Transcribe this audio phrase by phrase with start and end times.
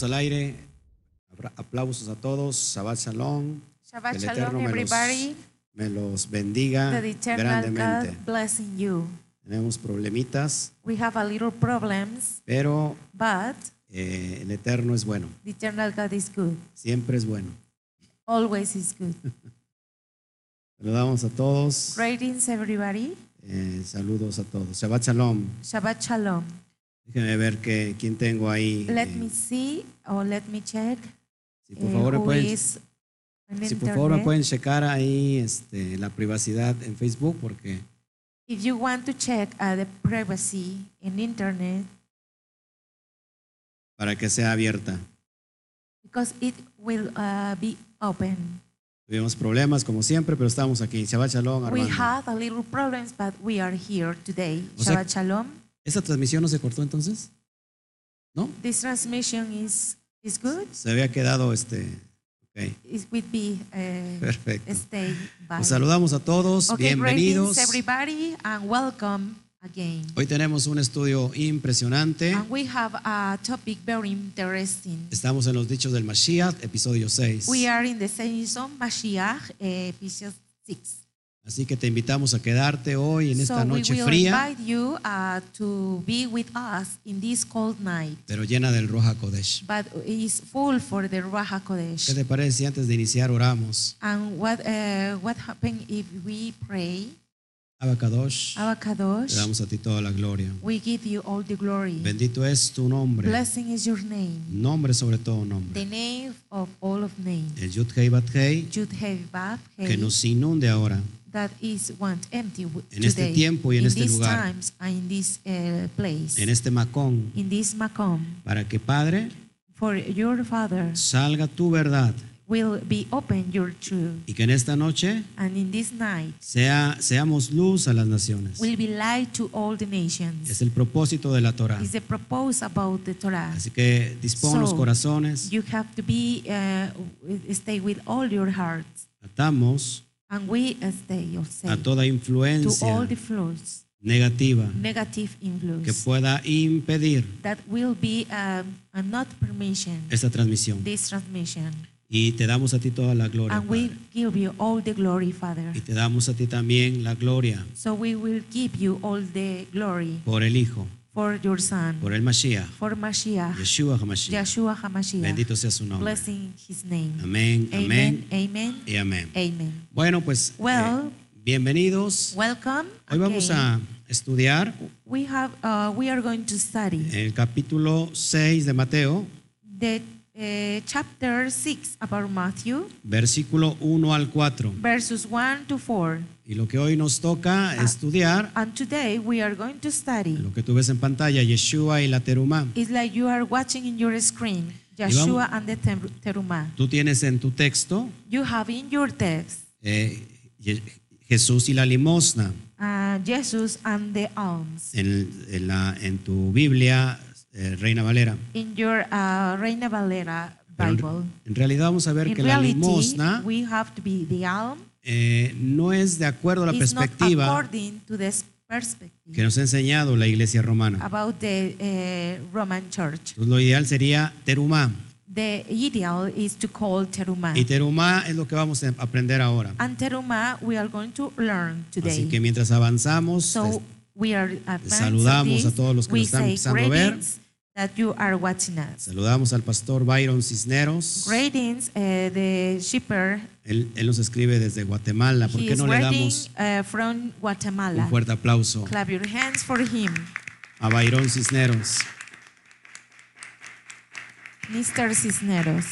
[0.00, 0.54] Vamos al aire.
[1.56, 2.56] Aplausos a todos.
[2.74, 3.60] Shabbat Shalom.
[3.84, 5.36] Shabbat El Shalom, Eterno me los, everybody.
[5.74, 8.08] me los bendiga The grandemente.
[8.08, 9.06] God blessing you.
[9.44, 13.56] Tenemos problemitas, We have a little problems, pero but
[13.90, 15.28] eh, el Eterno es bueno.
[15.44, 16.54] the eternal God is good.
[16.72, 17.50] Siempre es bueno.
[18.24, 19.14] Always is good.
[20.78, 21.94] Saludamos a todos.
[21.94, 23.14] Greetings, everybody.
[23.42, 24.78] Eh, saludos a todos.
[24.78, 25.44] Shabbat Shalom.
[25.62, 26.44] Shabbat Shalom.
[27.12, 28.84] Déjenme ver que, quién tengo ahí.
[28.84, 30.98] Let eh, me see or let me check
[31.66, 35.98] si por eh, favor, me who pueden, si por favor me pueden checar ahí este,
[35.98, 37.80] la privacidad en Facebook porque
[38.46, 41.84] If you want to check uh, the privacy in internet,
[43.96, 44.98] para que sea abierta.
[46.02, 48.60] because it will uh, be open.
[49.06, 51.04] Tuvimos problemas como siempre, pero estamos aquí.
[51.04, 52.02] Shabbat Shalom, We Armando.
[52.02, 54.64] had a little problems, but we are here today.
[54.78, 55.59] O sea- Shabbat Shalom.
[55.90, 57.30] ¿Esta transmisión no se cortó entonces?
[58.32, 58.48] ¿No?
[58.62, 60.68] This transmission is is good.
[60.70, 61.98] Se había quedado este.
[62.44, 64.70] Ok, It will be uh, perfecto.
[64.70, 65.16] stay
[65.62, 67.58] saludamos a todos, Okay, bienvenidos.
[67.58, 70.06] everybody and welcome again.
[70.14, 72.34] Hoy tenemos un estudio impresionante.
[72.34, 75.08] And we have a topic very interesting.
[75.10, 77.48] Estamos en los dichos del Mashiach, episodio 6.
[77.48, 80.34] We are in the season Mashiach, eh, episode
[80.68, 80.78] 6.
[81.46, 85.40] Así que te invitamos a quedarte hoy en esta so noche fría, invite you uh,
[85.56, 89.64] to be with us in this cold night, pero llena del Roja Kodesh.
[89.66, 92.14] but is full for the Raha ¿Qué Kodesh.
[92.14, 93.96] te parece si antes de iniciar oramos?
[94.00, 95.36] And what uh, what
[95.88, 97.08] if we pray?
[97.82, 98.56] Abacadosh,
[99.26, 100.52] te damos a ti toda la gloria.
[100.60, 101.98] we give you all the glory.
[102.02, 103.26] Bendito es tu nombre.
[103.26, 105.72] Blessing is your name, Nombre sobre todo nombre.
[105.72, 107.58] the name of all of names.
[107.58, 111.00] El Yud Hei Bat Hei, Yud Hei Vav que nos inunde ahora
[111.32, 114.44] that is one empty En este today, tiempo y en in este these lugar.
[114.52, 119.28] times and in this uh, place, en este macón, in this Makom, para que Padre
[119.74, 122.14] for your Father salga tu verdad
[122.48, 126.96] will be open your truth, y que en esta noche and in this night sea,
[126.98, 128.58] seamos luz a las naciones.
[128.58, 130.50] will be light to all the nations.
[130.50, 131.80] Es el propósito de la Torah.
[131.80, 133.52] Is the propose about the Torah.
[133.52, 136.88] Así que dispón los So, corazones, You have to be uh,
[137.52, 143.06] stay with all your hearts, atamos and we stay or a toda to influencia all
[143.06, 150.00] the flows, negativa negative que influence pueda impedir that will be um, a not permission
[150.10, 150.82] esta transmisión.
[150.84, 151.70] this transmission.
[152.12, 153.56] Y te damos a ti toda la gloria.
[153.56, 155.70] And we give you all the glory, Father.
[155.76, 159.68] Y te damos a ti también la gloria So we will give you all the
[159.72, 164.32] glory por el Hijo, for your Son, por el Mashiach, for Mashiach, Yeshua HaMashiach.
[164.40, 165.22] Yeshua HaMashiach.
[165.22, 166.04] Bendito sea su nombre.
[166.12, 167.14] Blessing His name.
[167.22, 169.30] Amén, Amen, amén amen, y amén.
[169.34, 169.72] amen.
[169.92, 171.10] Bueno, pues eh, Well,
[171.44, 172.34] bienvenidos.
[172.36, 172.88] welcome.
[173.10, 173.60] Hoy vamos again.
[173.62, 179.26] a estudiar We have, uh, we are going to study el capítulo 6 de Mateo,
[179.78, 180.00] the
[180.40, 184.72] uh, chapter 6 about Matthew, versículo 1 al 4.
[184.80, 186.20] verses 1 to 4.
[186.46, 187.84] Y lo que hoy nos toca Ah.
[187.84, 190.36] estudiar, And today we are going to study.
[190.38, 192.66] lo que tú ves en pantalla, Yeshua y la Terumá.
[192.74, 196.70] It's like you are watching in your screen, vamos- Yeshua and the Ter- Terumah.
[196.76, 200.26] Tú tienes en tu texto You have in your text eh,
[201.28, 202.52] Jesús y la limosna.
[202.80, 204.92] uh, Jesus and the alms.
[204.94, 207.20] En, en la, en tu Biblia,
[207.52, 208.36] eh, Reina Valera.
[208.54, 211.08] In your uh, Reina Valera Bible.
[211.08, 214.46] en, en realidad vamos a ver In que la limosna we have to be the
[214.46, 214.78] alm.
[215.02, 219.62] eh, no es de acuerdo a la perspectiva according to this perspective que nos ha
[219.62, 220.98] enseñado la Iglesia Romana.
[221.04, 223.30] about the uh, Roman Church.
[223.30, 224.90] Entonces, lo ideal sería terumá.
[225.32, 227.56] The ideal is to call Teruma.
[227.56, 229.72] Y terumá es lo que vamos a aprender ahora.
[229.78, 232.10] And Teruma we are going to learn today.
[232.10, 233.80] Así que mientras avanzamos, So
[234.20, 237.18] we are advanced saludamos a todos los que we nos están say empezando a ver.
[237.74, 239.02] that you are watching us.
[239.04, 241.24] saludamos al pastor Byron Cisneros.
[241.26, 243.40] Greetings, uh, the shipper.
[243.64, 245.48] Él, él nos escribe desde Guatemala.
[245.48, 248.04] ¿Por He qué no le damos uh, from Guatemala.
[248.04, 250.12] un fuerte aplauso Clap your hands for him,
[250.80, 251.98] a Byron Cisneros?
[254.68, 255.14] Mr.
[255.14, 255.84] Cisneros.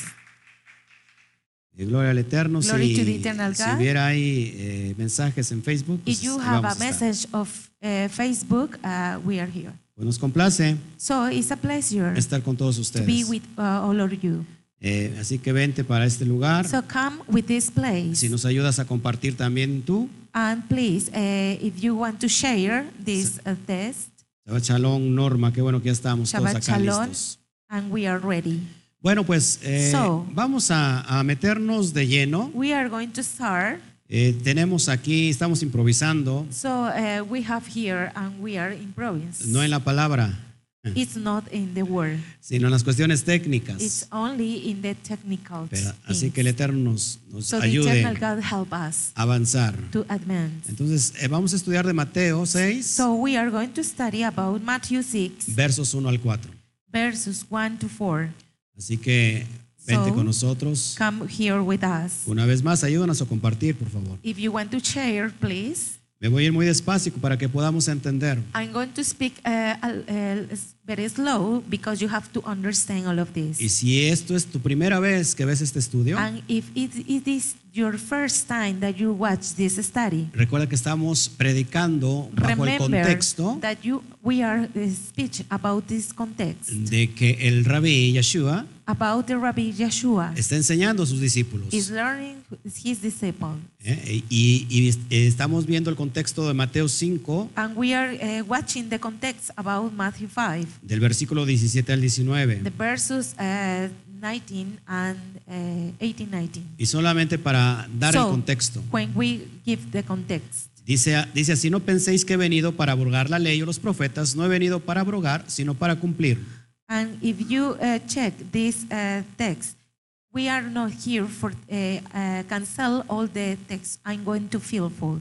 [1.79, 2.61] Y gloria al Eterno.
[2.61, 6.73] Glory si, eternal si hubiera ahí eh, mensajes en Facebook, pues If you have a
[6.73, 6.79] estar.
[6.79, 7.49] message of
[7.81, 9.71] uh, Facebook, uh, we are here.
[9.95, 13.29] Pues nos complace So it's a pleasure estar con todos to be ustedes.
[13.29, 14.45] with uh, all of you.
[14.81, 16.67] Eh, así que vente para este lugar.
[16.67, 18.17] So come with this place.
[18.17, 23.41] Si nos ayudas a compartir también tú, And please, if you want to share this
[23.47, 24.09] uh, test,
[24.47, 27.09] Shabbat Shalom, Norma, qué bueno que ya estamos todos acá Shalom.
[27.09, 27.39] listos.
[27.71, 28.61] and we are ready.
[29.01, 32.51] Bueno, pues eh, So- vamos a, a meternos de lleno.
[32.55, 33.81] We are going to start.
[34.11, 38.75] Eh, tenemos aquí, estamos improvisando, So uh, we have here, and we are
[39.47, 40.39] no en la palabra,
[40.95, 42.19] It's not in the word.
[42.41, 44.07] sino en las cuestiones It's técnicas.
[44.11, 48.15] only in the technical Pero, así que el Eterno nos, nos so ayude a
[49.15, 49.75] avanzar.
[49.93, 50.71] to advance.
[50.71, 54.63] Entonces, eh, vamos a estudiar de Mateo 6, So we are going to study about
[54.63, 56.51] Matthew 6 versos 1 al 4.
[56.91, 58.31] verses 1 to 4.
[58.79, 59.45] Así que
[59.87, 60.97] vente So, con nosotros.
[60.97, 62.23] Come here with us.
[62.27, 64.19] Una vez más, ayúdanos a compartir, por favor.
[64.23, 65.99] If you want to share, please.
[66.21, 68.39] Me voy a ir muy despacio para que podamos entender.
[68.55, 70.57] I'm going to speak uh, uh,
[70.89, 73.61] very slow because you have to understand all of this.
[73.61, 77.29] Y si esto es tu primera vez que ves este estudio, And if it, it
[77.29, 82.73] is your first time that you watch this study, recuerda que estamos predicando bajo el
[82.73, 88.13] remember contexto that you we are uh, speech about this context de que el rabí
[88.13, 91.73] Yeshua about the Rabbi Yeshua está enseñando a sus discípulos.
[91.73, 92.43] is learning
[92.83, 94.23] his disciple, ¿eh?
[94.31, 98.99] Y, y estamos viendo el contexto de Mateo 5, and we are uh, watching the
[98.99, 102.61] context about Matthew 5, del versículo 17 al 19.
[102.63, 103.89] the verses uh,
[104.21, 106.63] 19 and uh, 18, 19.
[106.79, 108.83] Y solamente para dar el So, contexto.
[108.91, 110.69] When we give the context.
[110.87, 114.35] Dice, dice así, no penséis que he venido para abrogar la ley o los profetas,
[114.37, 116.39] no he venido para abrogar, sino para cumplir.
[116.89, 119.77] And if you uh, check this uh, text,
[120.33, 121.75] we are not here for uh,
[122.15, 124.01] uh, cancel all the text.
[124.07, 125.21] I'm going to fill full.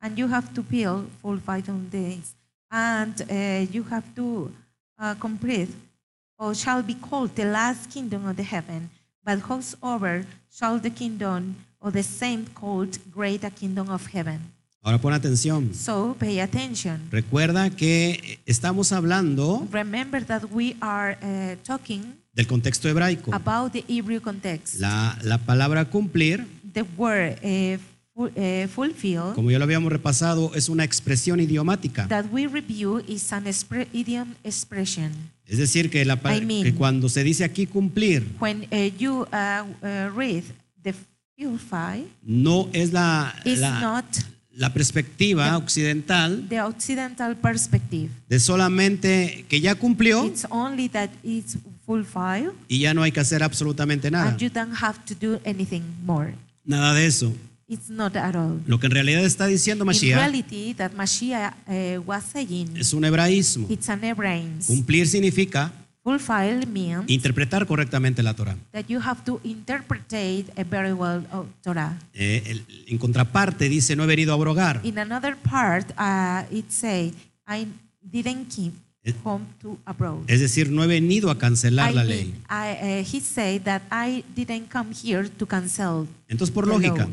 [0.00, 2.34] and you have to build for five this,
[2.70, 4.50] and uh, you have to
[4.98, 5.68] uh, complete,
[6.38, 8.90] or shall be called the last kingdom of the heaven,
[9.24, 14.40] but whosoever shall the kingdom of the same called greater kingdom of heaven.
[14.82, 15.74] Ahora pon atención.
[15.74, 17.08] So pay attention.
[17.10, 23.34] Recuerda que estamos hablando Remember that we are uh, talking del contexto hebraico.
[23.34, 24.76] about the Hebrew context.
[24.78, 27.78] La, la palabra cumplir, The word uh,
[28.26, 32.06] uh, fulfill como ya lo habíamos repasado, es una expresión idiomática.
[32.08, 35.12] that we review is an expre- idiom expression.
[35.46, 38.96] Es decir, que, la, pa- I mean- que cuando se dice aquí cumplir, When uh,
[38.98, 40.42] you uh, uh, read
[40.82, 40.92] the
[41.36, 44.04] fulfill, no es la, it's la, not
[44.52, 48.10] la perspectiva occidental the occidental perspective.
[48.28, 51.56] de solamente que ya cumplió It's only that it's
[51.86, 54.30] fulfill y ya no hay que hacer absolutamente nada.
[54.30, 56.34] and you don't have to do anything more.
[56.64, 57.32] Nada de eso.
[57.68, 58.62] It's not at all.
[58.66, 62.94] Lo que en realidad está diciendo In Mashiach reality, that Mashiach uh, was saying, es
[62.94, 63.66] un hebraísmo.
[63.68, 64.66] it's an Hebraism.
[64.74, 65.70] Cumplir significa
[66.02, 68.56] Fulfill means interpretar correctamente la Torah.
[68.72, 71.98] that you have to interpret a very well of Torah.
[72.14, 74.80] Eh, el- en contraparte dice, no he venido a abrogar.
[74.82, 77.12] In another part, uh, it says,
[77.46, 77.66] I
[78.00, 78.72] didn't keep
[79.04, 80.24] Eh, home to abroad.
[80.26, 82.34] Es decir, no he venido a cancelar I la mean, ley.
[82.48, 87.08] I, uh, he said that I didn't come here to cancel Entonces, por lógica, law.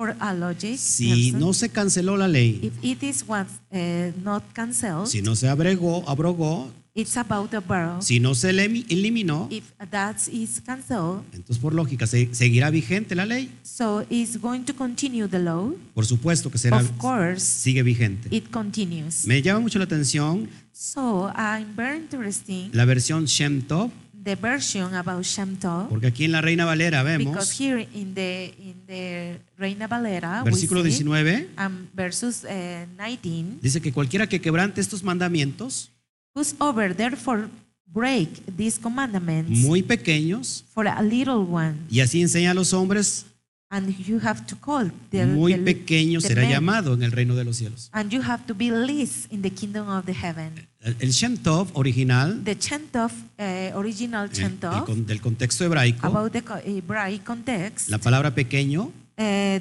[0.00, 4.10] For a logic, si person, no se canceló la ley, if it is what uh,
[4.24, 8.00] not canceled, si no se abregó, abrogó, it's about the borough.
[8.00, 13.14] si no se elimi- eliminó, If that is canceled, entonces por lógica, ¿se- ¿seguirá vigente
[13.14, 13.50] la ley?
[13.62, 15.70] so it's going to continue the law.
[15.92, 18.34] Por supuesto que será, Of course, sigue vigente.
[18.34, 19.26] it continues.
[19.26, 23.90] Me llama mucho la atención So I'm very interesting la versión Shem Tov,
[24.22, 25.88] the version about Shem Tov.
[25.88, 30.42] porque aquí en la Reina Valera Because vemos, here in the in the Reina Valera,
[30.44, 35.90] we versículo see, 19, um, versus uh, 19, dice que cualquiera que quebrante estos mandamientos
[36.34, 37.48] whosoever therefore
[37.86, 43.26] break these commandments muy pequeños for a little one, y así enseña a los hombres,
[43.72, 47.12] and you have to call the, muy the- pequeño the será man, llamado en el
[47.12, 47.88] reino de los cielos.
[47.92, 50.52] and you have to be least in the kingdom of the heaven.
[50.82, 55.20] El el Shem Tov original, The Shem Tov, uh, original Shem el Tov, con- del
[55.20, 58.92] contexto hebraico, about the co- Hebraic context, la palabra pequeño uh,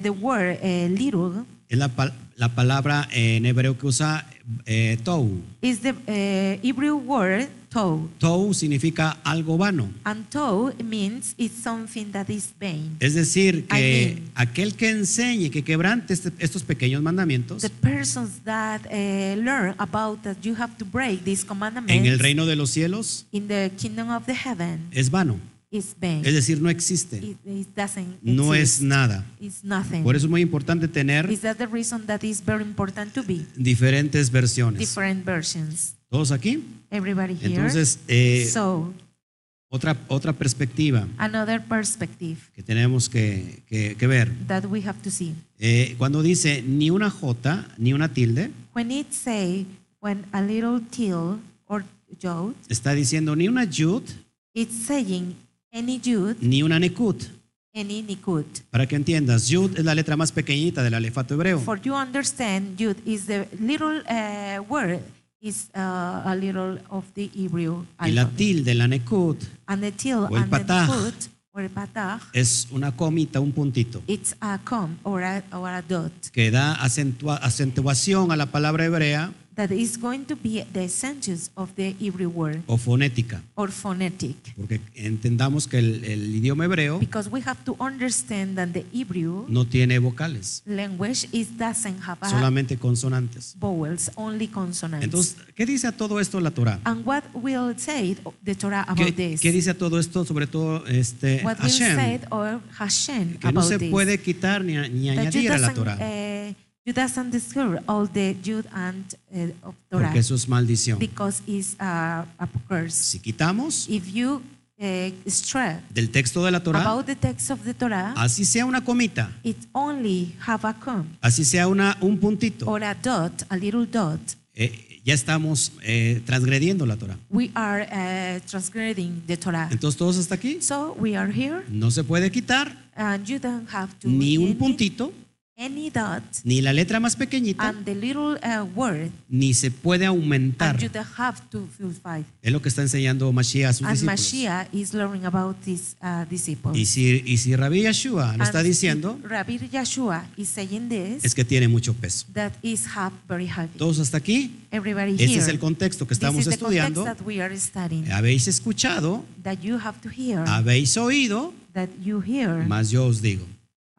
[0.01, 4.25] the word uh, little es la, pal- la palabra en hebreo que usa
[4.65, 5.29] eh, tou.
[5.61, 8.09] is the uh, Hebrew word tow.
[8.17, 9.89] Tou significa algo vano.
[10.03, 12.97] And tow means it's something that is vain.
[12.99, 17.69] Es decir, que I mean- aquel que enseñe, que quebrante este- estos pequeños mandamientos The
[17.69, 22.45] persons that uh, learn about that you have to break these commandments en el reino
[22.45, 25.39] de los cielos in the kingdom of the heaven es vano.
[25.71, 27.17] Es decir, no existe.
[27.17, 27.67] it, it
[28.23, 29.23] No es nada.
[29.39, 30.01] It's nothing.
[30.01, 31.27] Por eso es muy importante tener
[33.55, 34.95] diferentes versiones.
[36.09, 36.63] ¿Todos aquí?
[36.89, 37.53] Everybody here.
[37.55, 38.91] Entonces, eh, so,
[39.69, 44.31] otra, otra perspectiva another perspective que tenemos que, que- que ver.
[44.47, 45.35] that we have to see.
[45.59, 49.65] Eh, cuando dice ni una J ni una tilde, When it say
[49.99, 51.85] when a little till or
[52.21, 54.01] jot, está diciendo ni una Yud
[54.55, 55.35] it's saying
[55.71, 57.25] any jud, ni una Nekut.
[57.75, 58.45] any nikud.
[58.71, 61.59] Para que entiendas, Yud es la letra más pequeñita del alefato hebreo.
[61.59, 65.01] For you understand, jud is the little uh, word
[65.41, 68.37] is uh, a little of the Hebrew Y la alphabet.
[68.37, 70.87] tilde, la Nekut, And the till o el and the pataj.
[70.87, 71.13] nikud
[71.53, 75.81] or a pataj, es una comita, un puntito, it's a com or a, or a
[75.81, 80.87] dot que da acentua- acentuación a la palabra hebrea that is going to be the
[80.87, 83.41] sentence of the Hebrew word o fonética.
[83.55, 84.37] or phonetic.
[84.55, 89.45] Porque entendamos que el, el idioma hebreo Because we have to understand that the Hebrew
[89.49, 93.55] no tiene vocales, language is doesn't have a solamente consonantes.
[93.59, 95.03] vowels, only consonants.
[95.03, 96.79] Entonces, ¿qué dice a todo esto la Torah?
[96.85, 99.41] and what will say the Torah about ¿Qué, this?
[99.41, 102.21] qué dice a todo esto, sobre todo este what will say Hashem?
[102.31, 103.91] or Hashem Que no about se this?
[103.91, 106.53] puede quitar ni, ni that you añadir a la doesn't, Torah, uh,
[106.89, 110.97] you doesn't discover all the Jude and uh, of Torah porque eso es maldición.
[110.97, 112.95] because it's uh, a curse.
[112.95, 114.41] Si quitamos If you
[114.81, 118.65] uh, stress del texto de la Torah, about the text of the Torah, así sea
[118.65, 123.43] una comita, it only have a com así sea una, un puntito, or a dot,
[123.49, 124.19] a little dot.
[124.55, 127.17] eh, ya estamos eh, transgrediendo la Torah.
[127.29, 129.69] We are uh, transgressing the Torah.
[129.71, 133.67] Entonces, todos hasta aquí, So we are here, no se puede quitar and you don't
[133.71, 135.13] have to ni un any, puntito,
[135.59, 140.05] any dot ni la letra más pequeñita, and the little uh, word, ni se puede
[140.05, 140.75] aumentar.
[140.75, 141.67] and you don't have to.
[142.41, 144.19] Es lo que está enseñando Mashiach a sus And discípulos.
[144.19, 146.77] Mashiach is learning about these uh, disciples.
[146.77, 151.25] Y si, y si Rabbi Yeshua lo está diciendo, if Rabbi Yeshua is saying this,
[151.25, 152.25] es que tiene mucho peso.
[152.33, 153.77] that is have very heavy.
[153.77, 155.39] Todos hasta aquí, Everybody este here.
[155.41, 157.01] es el contexto que this estamos is the estudiando.
[157.03, 158.09] context that we are studying.
[158.11, 160.39] Habéis escuchado, That you have to hear.
[160.47, 162.65] habéis oído, that you hear.
[162.67, 163.45] más yo os digo.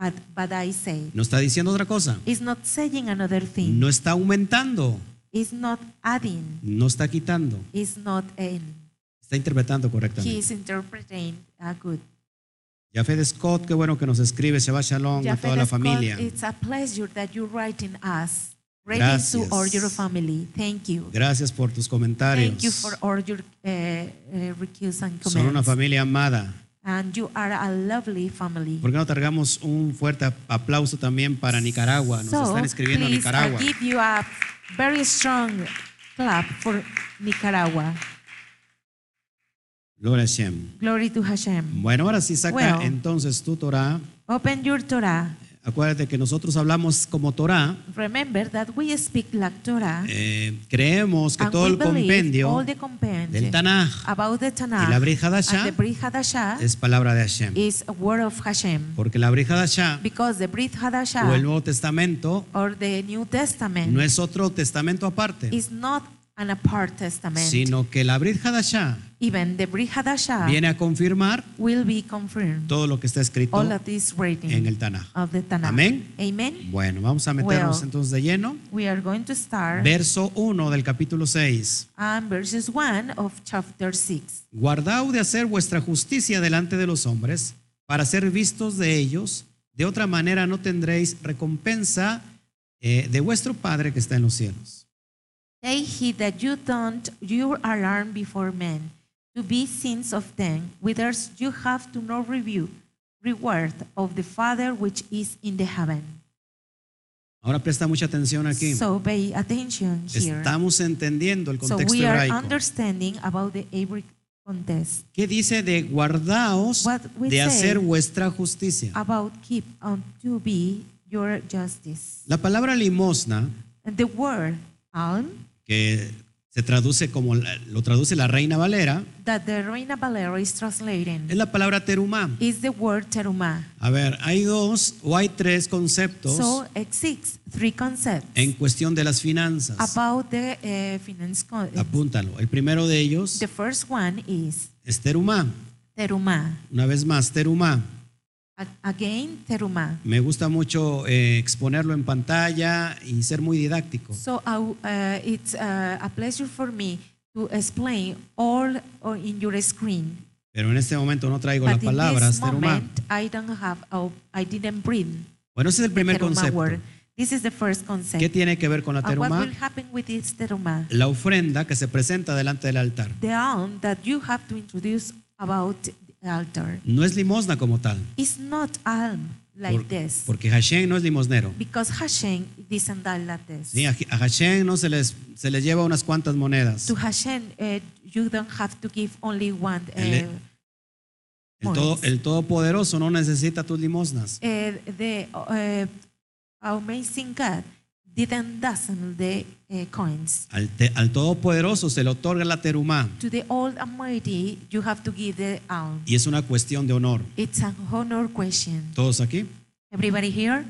[0.01, 2.19] But, but I say, No está diciendo otra cosa.
[2.25, 3.79] it's not saying another thing.
[3.79, 4.99] No está aumentando,
[5.31, 6.59] It's not adding.
[6.63, 7.59] no está quitando.
[7.73, 8.25] It's not.
[8.39, 10.39] Está interpretando He correctamente.
[10.39, 11.99] is interpreting uh, good.
[12.95, 14.59] Jafet Scott, qué bueno que nos escribe.
[14.59, 16.19] Shabbat Shalom a toda la Scott, familia.
[16.19, 18.57] It's a pleasure that you're writing us.
[18.87, 19.75] Writing to all Gracias.
[19.75, 20.49] your family.
[20.57, 21.11] Thank you.
[21.13, 22.53] Gracias por tus comentarios.
[22.53, 25.67] Thank you for all your uh, uh, and Son una comments.
[25.67, 26.53] familia amada.
[26.83, 28.79] And you are a lovely family.
[28.79, 32.23] ¿Por qué no cargamos un fuerte aplauso también para Nicaragua?
[32.23, 33.61] Nos so, están escribiendo please, Nicaragua.
[33.61, 34.25] I give you a
[34.77, 35.51] very strong
[36.17, 36.83] clap for
[37.19, 37.95] Nicaragua.
[39.99, 40.79] Gloria a Hashem.
[40.81, 41.83] Glory to Hashem.
[41.83, 42.81] Bueno, ahora sí saca Well.
[42.83, 44.01] entonces tu Torah.
[44.27, 45.37] Open your Torah.
[45.63, 47.77] Acuérdate que nosotros hablamos como Torah.
[47.95, 50.05] Remember that we speak like Torah.
[50.09, 52.65] eh, creemos que and todo el compendio
[53.31, 57.53] del Tanaj about the Tanakh y la Brit Hadashah Hadashah es palabra de Hashem.
[57.57, 58.95] is a word of Hashem.
[58.97, 63.93] Porque la Brit Hadashah Because the Brit o el Nuevo Testamento or the New Testament
[63.93, 66.05] no es otro testamento aparte, is not
[66.41, 67.47] an apart testament.
[67.47, 72.67] sino que la Brit Hadashah Even the Brit Hadashah viene a confirmar will be confirmed.
[72.67, 75.07] todo lo que está escrito All of this writing en el Tanaj.
[75.15, 75.69] of the Tanakh.
[75.69, 76.07] Amén.
[76.19, 76.71] Amen.
[76.71, 77.85] Bueno, vamos a meternos Well.
[77.85, 78.57] entonces de lleno.
[78.73, 81.89] We are going to start Verso 1 del capítulo 6.
[81.99, 84.45] on verses 1 of chapter 6.
[84.53, 87.53] Guardaos de hacer vuestra justicia delante de los hombres,
[87.85, 89.45] para ser vistos de ellos.
[89.75, 92.23] De otra manera no tendréis recompensa
[92.81, 94.87] eh, de vuestro Padre que está en los cielos.
[95.63, 98.91] Take heed that you don't your alarm before men,
[99.37, 102.69] to be sins of them, whithers you have to no review,
[103.23, 106.03] reward of the Father which is in the heaven.
[107.43, 108.75] Ahora presta mucha atención aquí.
[108.75, 110.39] So pay attention here.
[110.39, 112.37] Estamos entendiendo el So we are hebraico.
[112.37, 114.03] understanding about the Hebrew
[114.45, 116.85] contest, ¿Qué dice de guardaos
[117.19, 118.93] de hacer vuestra justicia?
[118.95, 122.23] about keep on to be your justice.
[122.27, 123.49] La palabra limosna,
[123.85, 124.57] And the word
[124.93, 126.11] alm, que
[126.53, 131.37] se traduce como lo traduce la Reina Valera, that the Reina Valera is translating, es
[131.37, 132.29] la palabra terumá.
[132.41, 133.69] is the word teruma.
[133.79, 138.27] A ver, hay dos o hay tres conceptos So exists three concepts.
[138.35, 139.77] en cuestión de las finanzas.
[139.79, 141.47] about the uh, finance.
[141.49, 142.37] co- Apúntalo.
[142.41, 145.47] El primero de ellos The first one is es terumá.
[145.95, 146.59] teruma.
[146.73, 147.81] Una vez más, terumá.
[148.83, 149.99] Again, teruma.
[150.05, 154.15] Me gusta mucho eh, exponerlo en pantalla y ser muy didáctico.
[154.15, 154.75] So uh,
[155.25, 156.99] it's uh, a pleasure for me
[157.35, 160.19] to explain all or in your screen.
[160.53, 164.11] Pero en este momento no traigo las But in palabras moment, I don't have, oh,
[164.35, 165.25] I didn't bring
[165.55, 166.59] Bueno, ese es el primer teruma concepto.
[166.59, 166.81] word.
[167.17, 168.33] This is the first ¿Qué concept.
[168.33, 169.41] tiene que ver con la teruma?
[169.41, 170.87] will happen with this teruma?
[170.89, 173.11] La ofrenda que se presenta delante del altar.
[173.21, 173.29] The
[173.81, 175.77] that you have to introduce about
[176.23, 180.23] altar No es limosna como tal, is not alm like por- this.
[180.27, 181.53] porque Hashem no es limosnero.
[181.59, 183.69] Because Hashem isn't like this.
[183.69, 186.87] Sí, a a Hashem no se les, se les lleva unas cuantas monedas.
[186.87, 189.83] To Hashem, uh, you don't have to give only one.
[189.97, 190.29] Uh, El-
[191.63, 194.39] El, todo, el Todopoderoso no necesita tus limosnas.
[194.43, 195.87] uh, the uh,
[196.61, 197.63] amazing God
[198.27, 200.47] didn't dozen the uh, coins.
[200.51, 204.83] Al, te- al Todopoderoso se le otorga la terumá To the old and mighty, you
[204.85, 206.01] have to give the alm.
[206.07, 207.21] y es una cuestión de honor.
[207.37, 208.83] It's an honor question.
[208.95, 209.47] ¿Todos aquí?
[209.91, 210.65] Everybody here?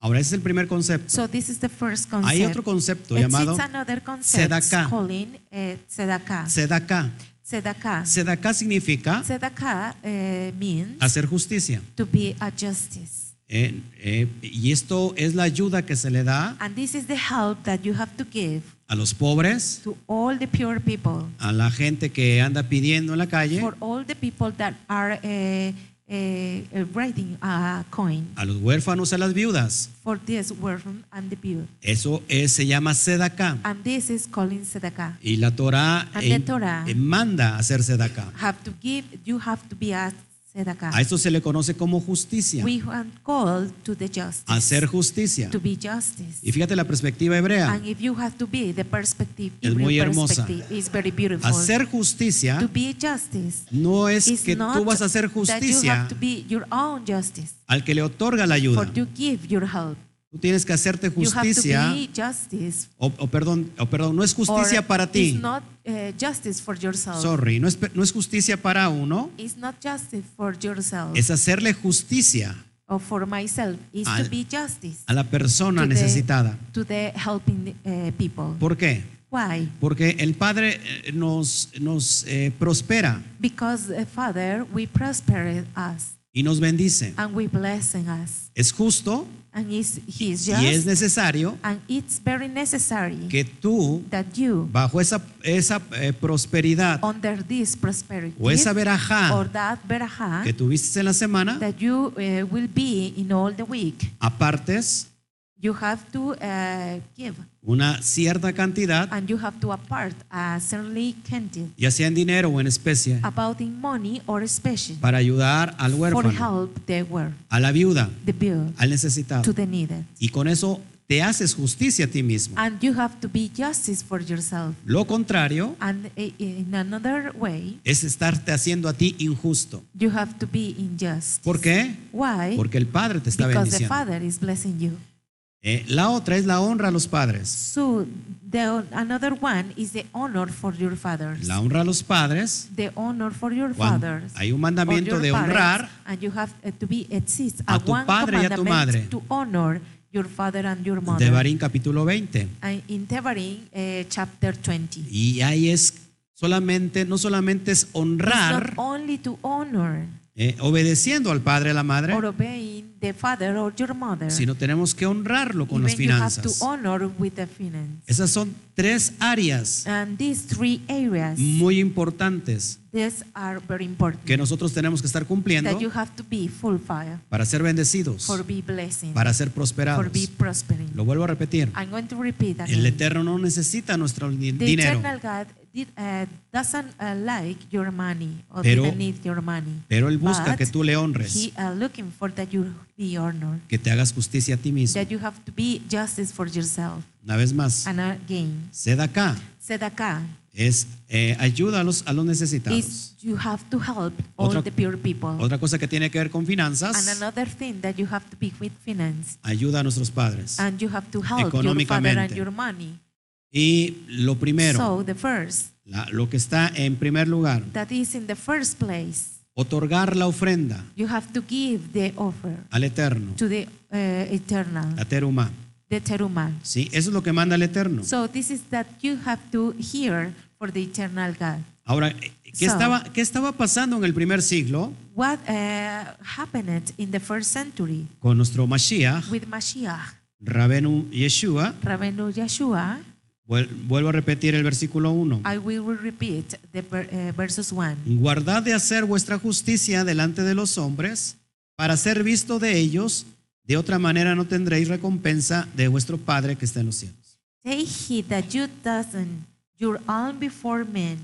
[0.00, 1.08] Ahora, ese es el primer concepto.
[1.08, 2.30] So this is the first concept.
[2.30, 4.90] Hay otro concepto Exists llamado another concept tzedakah.
[4.90, 6.46] calling uh, tzedakah.
[6.48, 7.10] Sedaká.
[7.42, 8.04] Tzedakah.
[8.04, 11.80] Sedaká significa Tzedakah uh, means hacer justicia.
[11.94, 13.25] to be a justice.
[13.48, 17.14] Eh, eh, y esto es la ayuda que se le da And this is the
[17.16, 21.52] help that you have to give a los pobres, to all the pure people, a
[21.52, 25.72] la gente que anda pidiendo en la calle, for all the people that are uh,
[26.94, 29.90] writing a coin, a los huérfanos, a las viudas.
[30.02, 31.66] for this orphan and the.
[31.82, 33.58] Eso es- se llama sedaká.
[33.64, 35.18] And this is calling tzedakah.
[35.22, 36.84] Y la Torah, And the eh, Torah.
[36.86, 38.32] eh, manda hacer sedaká.
[38.36, 39.92] Have to give, you have to be
[40.80, 42.64] a esto se le conoce como justicia.
[42.64, 45.50] We are called to the justice, Hacer justicia.
[45.50, 46.38] to be justice.
[46.42, 47.70] Y fíjate la perspectiva hebrea.
[47.72, 50.46] And if you have to be, the perspective, Es muy hermosa.
[50.70, 51.50] is very beautiful.
[51.50, 56.08] Hacer justicia to be justice no es que tú vas a hacer you justicia have
[56.08, 58.82] to be your own justice al que le otorga la ayuda.
[58.84, 59.96] for to give your help.
[60.36, 61.94] Tú tienes que hacerte You have to justicia.
[62.14, 62.88] justice.
[62.98, 65.32] O, o perdón, o perdón, no es justicia para It's ti.
[65.40, 67.22] not uh, justice for yourself.
[67.22, 71.72] Sorry, no es, no es justicia para uno, It's not justice for yourself es hacerle
[71.72, 72.54] justicia
[72.86, 73.78] or for myself.
[73.92, 76.58] It's Al- to be justice a la persona to the- necesitada.
[76.72, 78.54] to the helping uh, people.
[78.60, 79.02] ¿Por qué?
[79.30, 79.68] Why?
[79.80, 86.42] Porque el Padre eh, nos, nos eh, prospera Because uh, Father, we prosper us y
[86.42, 87.14] nos bendice.
[87.16, 92.20] and we blessing us, Es justo and is He is y es just, and it's
[92.22, 98.50] very necessary que tú, that you bajo esa, esa eh, prosperidad under this prosperity o
[98.50, 103.14] esa or verajá that beraha que tuviste en la semana, that you uh, will be
[103.16, 105.08] in all the week, apartes
[105.60, 107.34] you have to uh, give
[107.66, 112.50] una cierta cantidad, and you have to apart a certainly quantity ya sea en dinero
[112.50, 117.02] o en especie, about in money or special para ayudar al for huérfano, help the
[117.04, 119.42] world, a la viuda, the bill al necesitado.
[119.42, 120.04] to the needed.
[120.20, 122.54] Y con eso te haces justicia a ti mismo.
[122.58, 124.74] And you have to be justice for yourself.
[124.84, 129.82] Lo contrario And i- in another way, es estarte haciendo a ti injusto.
[129.98, 131.42] you have to be unjust.
[131.44, 131.94] ¿Por qué?
[132.12, 132.56] Why?
[132.56, 133.94] Porque el Padre te está Because the bendiciendo.
[133.94, 134.92] Father is blessing you.
[135.68, 137.48] Eh, la otra es la honra a los padres.
[137.48, 138.06] So
[138.48, 141.44] the another one is the honor for your fathers.
[141.48, 142.68] La honra a los padres.
[142.76, 144.32] The honor for your fathers.
[144.36, 147.90] hay un mandamiento de honrar And you have uh, to be exist a a tu
[148.06, 149.08] padre y a tu madre.
[149.10, 149.80] to honor
[150.12, 151.26] your father and your mother.
[151.26, 152.46] de Barín capítulo 20.
[152.60, 155.00] And in Tebarim, uh, chapter 20.
[155.10, 155.94] Y ahí es
[156.32, 160.06] solamente, no solamente es It's honrar, not only to honor
[160.38, 164.30] eh, obedeciendo al padre y a la madre, or obeying the father or your mother.
[164.30, 166.62] sino tenemos que honrarlo con las you have to finanzas.
[166.62, 168.02] honor with the finance.
[168.06, 174.24] Esas son tres áreas And these three areas, muy importantes these are very important.
[174.24, 178.24] que nosotros tenemos que estar cumpliendo that you have to be fulfilled para ser bendecidos,
[178.26, 180.12] for be blessing, para ser for prosperados.
[180.12, 180.90] be prospering.
[180.94, 181.70] Lo vuelvo a repetir.
[181.74, 182.86] I'm going to repeat El again.
[182.86, 188.42] Eterno no necesita nuestro The dinero, eternal God did, uh, doesn't uh, like your money
[188.50, 189.82] or Pero- didn't need your money.
[189.88, 193.16] pero Él busca But que tú le honres, He uh, looking for that you be
[193.18, 194.94] honored, que te hagas justicia a ti mismo.
[195.00, 197.04] that you have to be justice for yourself.
[197.24, 200.22] Una vez más, And again, Sedacá tzedakah
[200.54, 202.78] es eh, ayuda a los, a los necesitados.
[202.78, 205.30] is you have to help all Otra- the pure people.
[205.40, 208.36] Otra cosa que tiene que ver con And finanzas, another thing that you have to
[208.40, 210.58] be with finance, ayuda a nuestros padres.
[210.58, 212.20] and you have to help your father Económicamente.
[212.20, 212.98] and your money.
[213.52, 218.14] Y lo primero, So the first, la- lo que está en primer lugar, that is
[218.14, 223.32] in the first place, otorgar la ofrenda you have to give the offer al Eterno,
[223.36, 225.50] to the uh, eternal, la teruma.
[225.88, 226.02] the.
[226.62, 226.88] ¿sí?
[226.92, 228.02] Eso es lo que manda el Eterno.
[228.04, 231.60] So this is that you have to hear for the eternal God.
[231.84, 237.10] Ahora, ¿qué, So- estaba, ¿qué estaba pasando en el primer siglo What uh, happened in
[237.12, 242.98] the first century con nuestro Mashiach, with Mashiach, Rabenu Yeshua?
[243.46, 245.42] Vuel- Vuelvo a repetir el versículo 1.
[245.44, 247.96] I will repeat the uh, verses 1.
[248.20, 251.36] Guardad de hacer vuestra justicia delante de los hombres,
[251.76, 253.26] para ser visto de ellos
[253.66, 257.38] De otra manera no tendréis recompensa de vuestro Padre que está en los cielos.
[257.64, 259.44] Take heed that you doesn't
[259.76, 261.18] your alms before men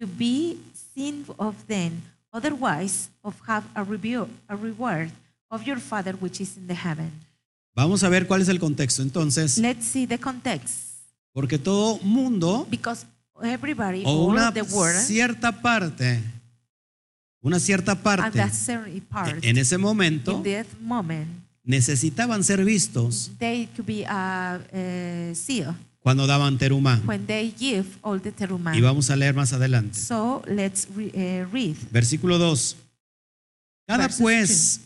[0.00, 0.56] to be
[0.94, 2.00] seen of them,
[2.32, 5.10] otherwise of have a, review, a reward
[5.50, 7.10] of your Father which is in the heaven.
[7.76, 10.91] Vamos a ver cuál es el contexto entonces, Let's see the context.
[11.32, 13.06] Porque todo mundo Because
[13.42, 16.20] everybody, o una the world, cierta parte,
[17.40, 18.38] una cierta parte
[19.08, 20.42] part, en ese momento
[20.80, 21.28] moment,
[21.64, 27.00] necesitaban ser vistos they could be uh, uh, cuando daban terumá.
[28.74, 29.98] Y vamos a leer más adelante.
[29.98, 31.76] So let's re- uh, read.
[31.92, 32.76] Versículo 2.
[33.86, 34.80] Cada pues,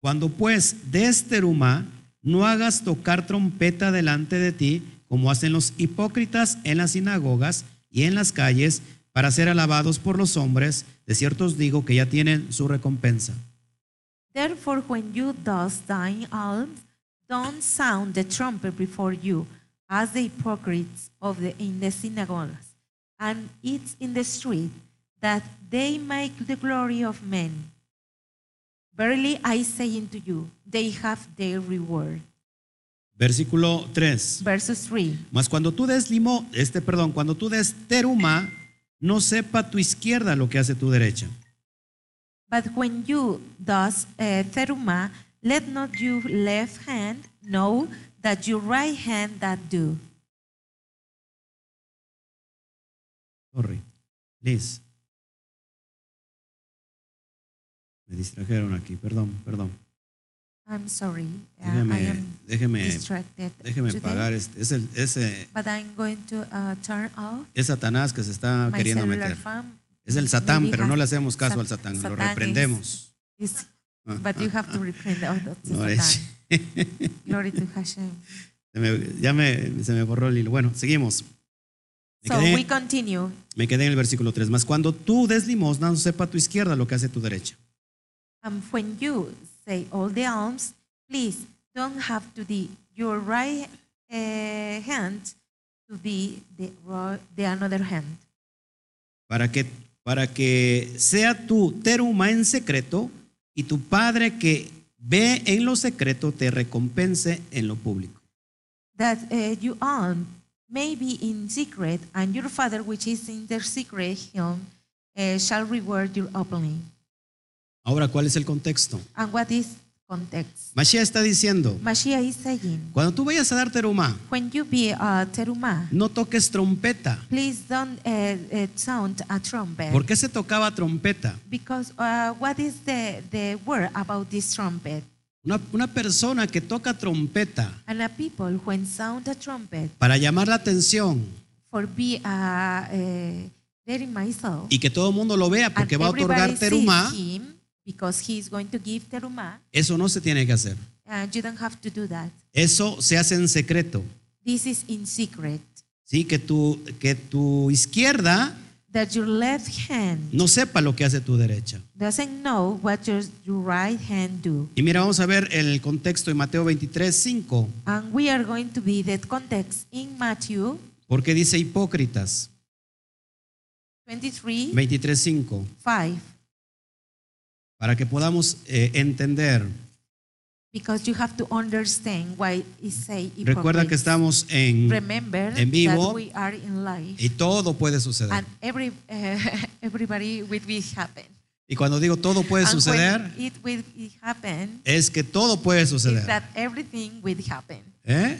[0.00, 1.84] cuando pues des terumá,
[2.22, 8.04] no hagas tocar trompeta delante de ti, como hacen los hipócritas en las sinagogas y
[8.04, 8.80] en las calles,
[9.12, 10.84] para ser alabados por los hombres.
[11.04, 13.34] De cierto os digo que ya tienen su recompensa.
[14.32, 16.78] Therefore, when you thus thine alms,
[17.28, 19.48] don't sound the trumpet before you,
[19.88, 22.76] as the hypocrites of the in the synagogues,
[23.18, 24.70] and it's in the street,
[25.20, 27.72] that they make the glory of men.
[28.96, 32.20] Verily I say unto you, they have their reward.
[33.20, 34.42] Versículo 3.
[34.42, 35.14] Verses 3.
[35.30, 38.48] Mas cuando tú des limo, este, perdón, cuando tú des terumá,
[38.98, 41.28] no sepa tu izquierda lo que hace tu derecha.
[42.48, 47.88] But when you thus uh, teruma, let not your left hand know
[48.22, 49.98] that your right hand that do.
[53.54, 53.82] Sorry.
[54.40, 54.80] Liz.
[58.06, 59.70] Me distrajeron aquí, perdón, perdón.
[60.66, 61.26] I'm sorry.
[61.60, 62.98] uh, I am déjeme,
[63.64, 64.60] déjeme pagar este.
[64.60, 68.70] Es, el, ese, But I'm going to uh, turn off es Satanás que se está
[68.74, 69.36] queriendo meter.
[69.36, 69.78] phone.
[70.04, 73.12] Es el Satán, pero no le hacemos caso Sat- al Satán, lo reprendemos.
[73.38, 73.66] is-
[74.04, 75.86] but you have to all the No,
[77.26, 78.10] Glory to Hashem.
[78.72, 80.50] se me- ya me, se me borró el hilo.
[80.50, 81.22] Bueno, seguimos.
[82.22, 83.30] Me So quedé- we continue.
[83.56, 84.50] Me quedé en el versículo 3.
[84.50, 87.56] Más cuando tú des limosna, no sepa tu izquierda lo que hace tu derecha.
[88.42, 89.30] And when you
[89.64, 90.72] say all the alms,
[91.08, 91.38] please
[91.74, 93.68] don't have to be your right
[94.10, 95.34] uh, hand
[95.88, 96.70] to be the,
[97.36, 98.18] the another hand.
[99.28, 99.66] Para que,
[100.02, 103.10] para que sea tu teruma en secreto
[103.54, 108.20] y tu Padre que ve en lo secreto te recompense en lo público.
[108.96, 110.26] That uh, you alm
[110.68, 114.66] may be in secret, and your Father which is in the secret him
[115.16, 116.76] uh, shall reward you openly.
[117.82, 119.00] Ahora, ¿cuál es el contexto?
[119.14, 119.76] And what is
[120.10, 120.74] context?
[120.74, 124.90] Mashiach está diciendo, Mashiach is saying, cuando tú vayas a dar teruma, when you be
[124.90, 127.16] a teruma, no toques trompeta.
[127.28, 129.92] please don't uh, uh, sound a trumpet.
[129.92, 131.38] ¿Por qué se tocaba trompeta?
[131.48, 135.04] Because uh, what is the, the word about this trumpet?
[135.44, 140.48] Una, una persona que toca trompeta And a people when sound a trumpet para llamar
[140.48, 141.24] la atención
[141.70, 146.06] for be uh, uh, myself y que todo el mundo lo vea and porque va
[146.06, 146.72] a otorgar sees
[147.14, 147.59] him
[147.92, 150.76] because he is going to give teruma eso no se tiene que hacer.
[151.06, 152.30] and you don't have to do that.
[152.52, 154.02] Eso se hace en secreto.
[154.44, 155.60] This is in secret.
[156.04, 156.24] ¿sí?
[156.24, 158.56] Que, tu, que tu izquierda
[158.92, 161.80] That your left hand no sepa lo que hace tu derecha.
[161.94, 164.68] doesn't know what your, your right hand do.
[164.74, 168.68] Y mira, vamos a ver el contexto en Mateo 23, 5, And we are going
[168.70, 172.50] to be that context in Matthew porque dice hipócritas.
[174.06, 176.18] 23, 23, 5, 5.
[177.80, 179.66] Para que podamos eh, entender.
[180.70, 184.88] Because you have to understand why it say Recuerda que estamos en...
[184.88, 186.08] Remember en vivo.
[186.08, 188.32] that we are in life Y todo puede suceder.
[188.32, 189.38] and every, uh,
[189.82, 191.24] everybody will be happen.
[191.66, 193.82] Y cuando digo todo puede and suceder, when it will
[194.20, 196.26] happen, es que todo puede suceder.
[196.26, 197.80] that everything will happen.
[198.04, 198.38] ¿eh?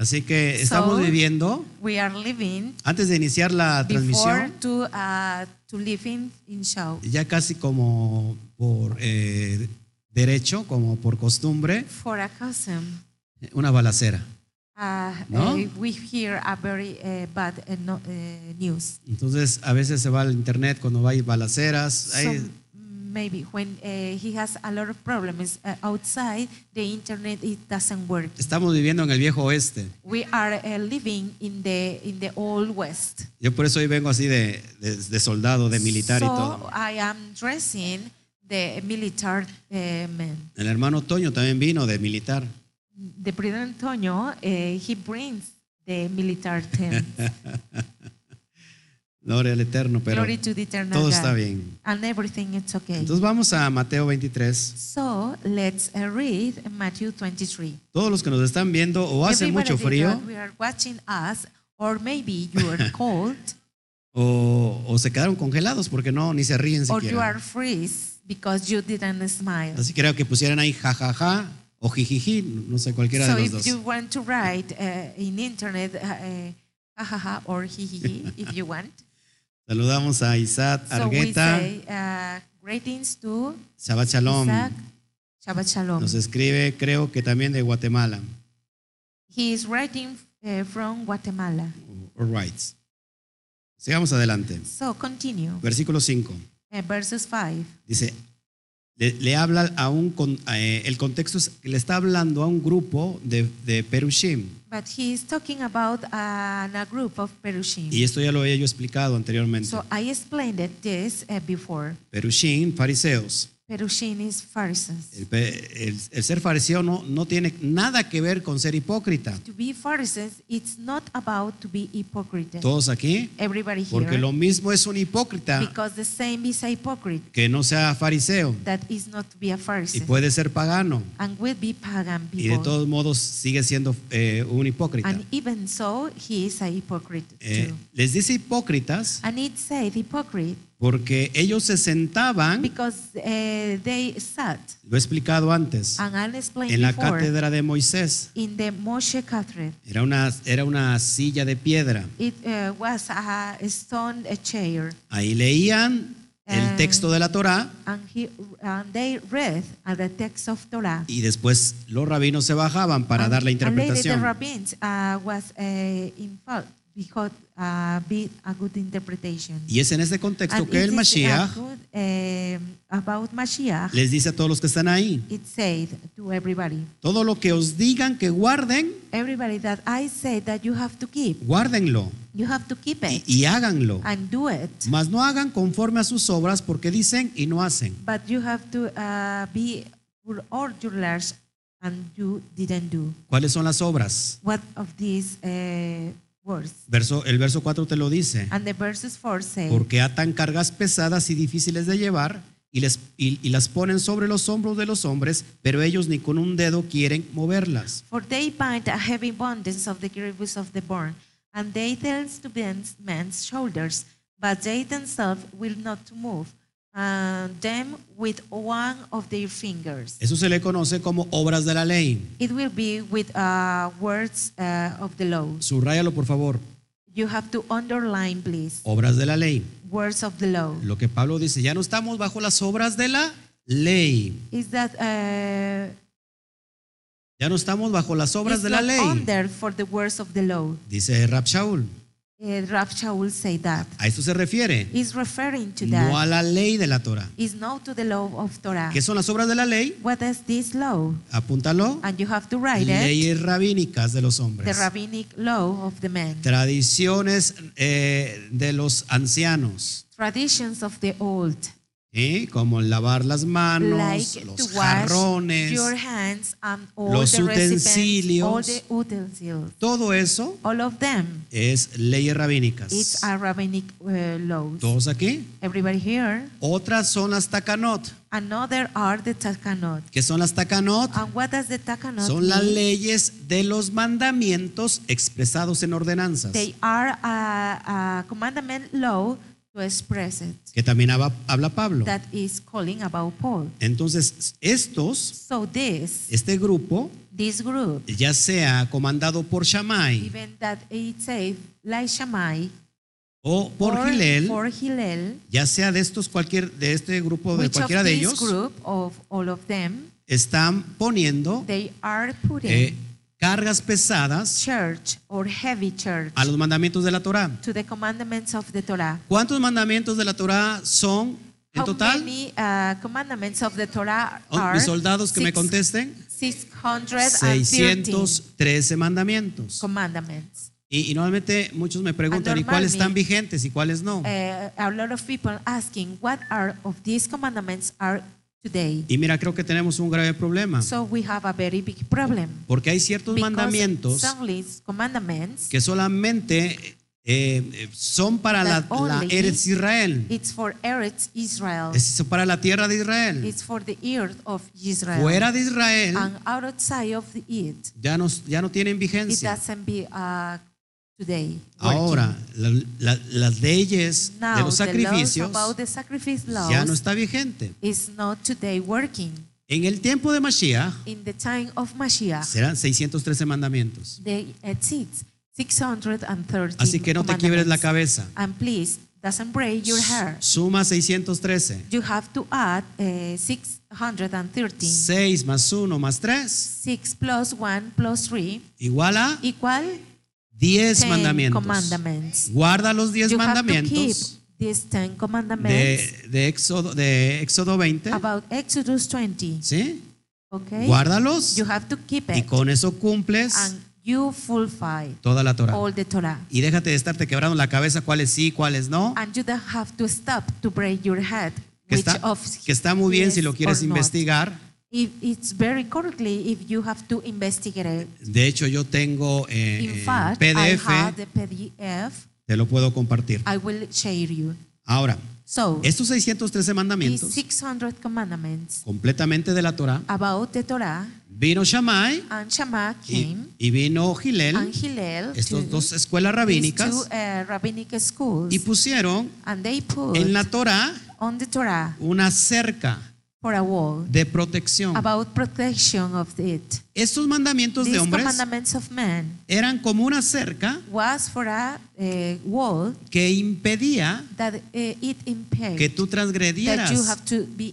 [0.00, 4.84] Así que estamos So, viviendo, We are living antes de iniciar la before transmisión, to
[4.86, 6.98] uh, to in, in show.
[7.02, 9.68] ya casi como por eh,
[10.14, 12.82] derecho, como por costumbre, For a custom,
[13.52, 14.24] una balacera.
[14.78, 15.54] uh, ¿No?
[15.56, 17.52] uh, we hear a very uh, bad
[17.84, 19.00] no, uh, news.
[19.06, 22.14] Entonces, a veces se va al internet cuando hay balaceras.
[22.14, 22.44] hay- So
[23.12, 23.86] maybe when uh,
[24.18, 28.30] he has a lot of problems uh, outside the internet, it doesn't work.
[28.38, 29.86] estamos viviendo en el viejo oeste.
[30.04, 33.22] We are uh, living in the in the old west.
[33.40, 36.70] Yo por eso hoy vengo así de, de- de soldado, de militar y todo.
[36.72, 38.10] I am dressing
[38.48, 40.36] the military man.
[40.56, 42.44] El hermano Toño también vino de militar.
[43.22, 45.52] The brother Antonio, uh, he brings
[45.86, 47.04] the military team.
[49.22, 51.12] Gloria al Eterno, pero Glory to the eternal todo God.
[51.12, 51.78] está bien.
[51.84, 52.96] And everything is okay.
[52.96, 54.56] Entonces vamos a Mateo 23.
[54.56, 57.74] so let's uh, read Matthew 23.
[57.92, 61.46] Todos los que nos están viendo o hace Everybody mucho frío We are watching us,
[61.76, 63.36] or maybe you are cold,
[64.12, 68.72] o, o se quedaron congelados porque no, ni se ríen or you are freeze because
[68.72, 69.74] you didn't smile.
[69.76, 71.46] Así creo que pusieran ahí jajaja
[71.78, 73.64] o jijiji, no sé, cualquiera So de los if dos.
[73.66, 76.52] you want to write uh, in internet, uh, uh,
[76.96, 78.90] hahaha or hihihi, if you want.
[79.70, 84.50] Saludamos a Isaac So we Argueta, say uh, greetings to Shabbat Shalom.
[84.50, 84.72] Isaac.
[85.46, 86.00] Shabbat Shalom.
[86.00, 88.18] Nos escribe, creo que también de Guatemala.
[89.28, 91.68] He is writing uh, from Guatemala.
[92.18, 92.52] All right.
[93.78, 94.58] Sigamos adelante.
[94.64, 95.52] So continue.
[95.62, 96.34] Versículo 5.
[96.72, 97.64] Uh, verses 5.
[97.86, 98.12] Dice,
[99.00, 100.14] le, le habla a un,
[100.52, 104.44] eh, el contexto es le está hablando a un grupo de, de Perushim.
[104.70, 107.90] But he is talking about uh, a group of Perushim.
[107.90, 109.68] Y esto ya lo había yo explicado anteriormente.
[109.68, 111.96] So I explained it this uh, before.
[112.10, 113.48] Perushim, fariseos.
[113.70, 115.12] Perushim is Pharisees.
[115.16, 119.38] El, el- el ser fariseo no, no tiene nada que ver con ser hipócrita.
[119.46, 122.58] To be Pharisees, it's not about to be hypocrite.
[122.58, 124.18] Todos aquí, Everybody porque here.
[124.18, 128.56] lo mismo es un hipócrita Because the same is a hypocrite que no sea fariseo
[128.64, 132.28] that is not to be a y Pharisee puede ser pagano and will be pagan
[132.32, 132.64] y de people.
[132.64, 135.08] todos modos sigue siendo eh, un hipócrita.
[135.08, 137.76] And even so, he is a hypocrite Eh, too.
[137.94, 144.58] les dice hipócritas And it said hypocrite porque ellos se sentaban, because uh, they sat,
[144.88, 148.30] lo he explicado antes, and en la before, cátedra de Moisés.
[148.34, 149.22] in the Moshe.
[149.86, 152.06] Era una, era una silla de piedra.
[152.18, 156.16] It uh, was a stone a chair, Ahí leían
[156.46, 158.30] el texto de la Torá and, he,
[158.62, 159.62] and they read
[159.96, 161.04] the text of Torah.
[161.06, 164.22] y después los rabinos se bajaban para and, dar la later the interpretación.
[164.22, 166.10] rabbins uh, was uh,
[166.94, 169.60] because uh, be a good interpretation.
[169.68, 173.32] Y es en este contexto And que it el is a Mashiach good, um, about
[173.32, 173.92] Mashiach.
[173.94, 177.52] les dice a todos los que están ahí, It said to everybody, todo lo que
[177.52, 182.46] os digan que guarden, everybody that I say that you have to keep, guárdenlo you
[182.46, 184.00] have to keep y, it y háganlo.
[184.04, 184.70] and do it.
[184.88, 187.94] Mas no hagan conforme a sus obras porque dicen y no hacen.
[188.04, 189.84] But you have to uh, be
[190.24, 191.34] full orderers
[191.80, 193.12] and you didn't do.
[193.28, 194.38] ¿Cuáles son las obras?
[194.42, 196.12] What of these uh?
[196.88, 198.48] Verso, el verso 4 te lo dice.
[198.50, 202.98] And the verses 4 say, Porque atan cargas pesadas y difíciles de llevar y, les,
[203.16, 206.56] y, y las ponen sobre los hombros de los hombres, pero ellos ni con un
[206.56, 208.04] dedo quieren moverlas.
[208.08, 211.14] For they bind a heavy bondage of the grievous of the born,
[211.52, 214.06] and they tell to men's, men's shoulders,
[214.38, 216.46] but they themselves will not move
[216.94, 220.16] them with one of their fingers.
[220.20, 222.20] Eso se le conoce como obras de la ley.
[222.38, 225.46] It will be with uh, words uh, of the law.
[225.60, 226.58] Subrayalo por favor.
[227.12, 229.64] You have to underline, please, Obras de la ley.
[229.90, 230.76] words of the law.
[230.82, 233.32] Lo que Pablo dice, ya no estamos bajo las obras de la
[233.66, 234.32] ley.
[234.52, 235.92] Is that uh,
[237.40, 239.00] Ya no estamos bajo las obras de la ley.
[239.00, 240.76] under for the words of the law.
[240.88, 241.84] Dice Rab Shaul.
[242.42, 243.86] Uh, Rav Shaul say that.
[243.98, 244.88] A esto se refiere.
[244.94, 246.28] Is referring to No a that.
[246.28, 247.28] la ley de la Torah.
[247.36, 248.88] Is no to the law of Torah.
[248.94, 249.98] ¿Qué son las obras de la ley?
[250.02, 251.12] What is this law?
[251.32, 252.00] Apúntalo.
[252.02, 252.88] And you have to write it.
[252.88, 256.40] Leyes rabínicas de los The rabbinic law of the men.
[256.40, 260.06] Tradiciones eh, de los ancianos.
[260.16, 261.58] Traditions of the old.
[262.50, 265.70] Como lavar las manos, like los jarrones.
[265.70, 268.48] your hands and all los the utensilios.
[268.48, 269.70] all the utensils.
[269.78, 271.44] Todo eso All of them.
[271.52, 272.92] es leyes rabínicas.
[272.92, 274.76] It's a rabbinic uh.
[274.80, 275.46] Todos aquí.
[275.62, 276.48] Everybody here.
[276.58, 278.12] Otras son las takanot.
[278.32, 280.02] Another are the takanot.
[280.10, 281.10] ¿Qué son las takanot?
[281.16, 286.50] And what does the takanot Son las leyes de los mandamientos expresados en ordenanzas.
[286.52, 289.36] They are a, a commandment law
[289.72, 290.56] to express it.
[290.72, 292.04] Que también habla, Pablo.
[292.04, 293.70] That is calling about Paul.
[293.80, 300.78] Entonces, estos, So this, este grupo, this group, ya sea comandado por Shammai even that
[300.90, 302.68] it says like Shammai
[303.42, 307.64] o por or Gilel, for Hillel, ya sea de estos cualquier de este grupo de
[307.64, 312.70] which of cualquiera de ellos, group of all of them, están poniendo they are putting
[312.70, 312.94] eh,
[313.40, 317.50] cargas pesadas church or heavy church a los mandamientos de la Torah.
[317.62, 319.18] to the commandments of the Torah.
[319.28, 321.36] ¿Cuántos mandamientos de la Torah son
[321.72, 322.18] en How total?
[322.20, 324.74] many uh, commandments of the Torah Oh, are?
[324.74, 326.14] Mis soldados que me contesten.
[326.28, 329.78] 613 613 mandamientos.
[329.80, 330.72] commandments.
[330.92, 334.18] Y, y normalmente muchos me preguntan, ¿y cuáles están vigentes y cuáles no?
[334.22, 338.22] Uh, a lot of people asking what are of these commandments are
[338.62, 339.04] today.
[339.08, 340.82] Y mira, creo que tenemos un grave problema.
[340.82, 342.48] So we have a very big problem.
[342.66, 344.22] Porque hay ciertos Because mandamientos
[345.68, 350.26] que solamente eh, eh, son para la, la Eretz Israel.
[350.30, 351.90] It's for Eretz Israel.
[351.94, 353.44] Es para la tierra de Israel.
[353.44, 355.20] It's for the earth of Israel.
[355.20, 359.54] Fuera de Israel And outside of the earth, ya no, ya no tienen it vigencia.
[359.54, 360.58] doesn't be uh,
[361.20, 361.60] today.
[361.78, 366.70] Ahora, la- la- las leyes now de los the laws sacrificios about the sacrifice laws
[366.70, 367.74] ya no está vigente.
[367.82, 369.32] is not today working.
[369.68, 374.20] En el tiempo de Mashiach In the time of Mashiach, serán 613 mandamientos.
[374.24, 375.22] they exist
[375.56, 378.26] 613 Así que no te quiebres la cabeza.
[378.34, 380.36] And please, doesn't break your hair.
[380.40, 381.84] Suma 613.
[381.90, 384.80] You have to add uh, 613.
[384.80, 389.84] 6 más 1 más 3 6 plus 1 plus 3 igual a equal
[390.60, 392.50] 10 10 mandamientos.
[392.52, 398.12] Guarda los 10 You mandamientos these 10 commandments de, de, Éxodo, de Éxodo 20.
[398.12, 399.62] about Exodus 20.
[399.62, 400.02] ¿Sí?
[400.50, 400.86] Okay?
[400.86, 405.54] Guárdalos You have to keep y it con eso cumples and you fulfill toda la
[405.54, 405.74] Torah.
[405.74, 406.40] all the Torah.
[406.50, 409.14] Y déjate de estarte quebrando la cabeza cuáles sí, cuáles no.
[409.16, 411.52] And you don't have to stop to break your head.
[411.88, 413.98] Que Which está, of que está muy bien si lo quieres not.
[414.92, 418.08] If it's very correctly if you have to investigate it.
[418.22, 422.26] De hecho, yo tengo eh, In eh, fact, PDF, I have the PDF.
[422.46, 423.40] te lo puedo compartir.
[423.46, 424.56] I will share you.
[424.84, 425.16] Ahora,
[425.50, 431.64] So, estos 613 these mandamientos, 600 commandments completamente de la Torah, about the Torah, vino
[431.64, 432.48] Shammai and
[433.04, 434.72] came, y vino Gilel, and
[435.48, 440.44] to dos escuelas rabínicas, two uh, rabbinic schools, y pusieron and they put en la
[440.44, 443.09] Torah on the Torah una cerca
[443.40, 444.96] for a wall de protección.
[444.96, 446.62] about protection of it.
[446.94, 452.38] Estos mandamientos de hombres commandments of man eran como una cerca was for a uh,
[452.44, 454.60] wall que impedía that uh,
[455.00, 455.16] it
[455.76, 457.72] que tú that transgredieras you have to be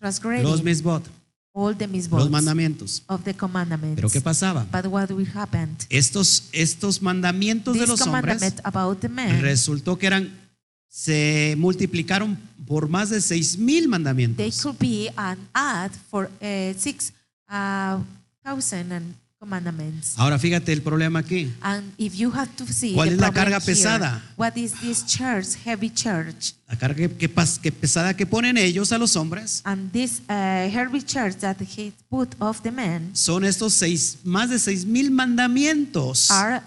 [0.00, 1.08] los misbot,
[1.52, 3.02] all the los mandamientos.
[3.08, 3.96] of the commandments.
[3.96, 4.66] Pero ¿qué pasaba?
[4.70, 5.86] But what will?
[5.90, 9.08] Estos, estos mandamientos de These los hombres about the
[9.40, 10.30] resultó que eran,
[10.88, 12.38] se multiplicaron
[12.68, 14.62] por más de seis mil they mandamientos.
[14.62, 17.12] could be an add for uh, six
[17.50, 17.98] uh,
[19.40, 20.14] commandments.
[20.16, 21.52] Ahora fíjate el problema aquí.
[21.60, 24.22] And if you have to see ¿Cuál es la carga here, pesada?
[24.36, 27.28] what is this church, heavy church, La carga que,
[27.62, 31.92] que pesada que ponen ellos a los hombres and this uh, heavy church that he
[32.10, 36.60] put of the man son estos seis, más de seis mil mandamientos are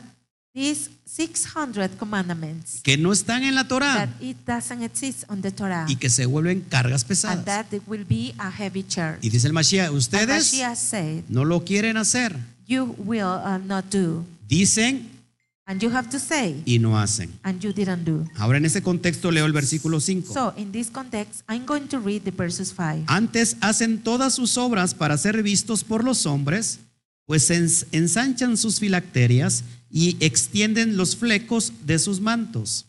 [0.53, 5.85] these 600 commandments que no están en la that it doesn't exist on the Torah,
[5.89, 7.45] y que se vuelven cargas and pesadas.
[7.45, 8.85] that it will be a heavy.
[9.21, 12.35] Y dice el Mashiach, And ustedes Mashiach said, no lo quieren hacer.
[12.67, 15.09] you will uh, not do, Dicen
[15.67, 17.29] and you have to say, y no hacen.
[17.43, 18.25] and you didn't do.
[18.37, 20.33] Ahora en ese contexto leo el versículo 5.
[20.33, 23.03] So in this context, I'm going to read the verses 5.
[23.07, 26.79] Antes hacen todas sus obras para ser vistos por los hombres,
[27.25, 32.85] pues ens- ensanchan sus filacterias y extienden los flecos de sus mantos.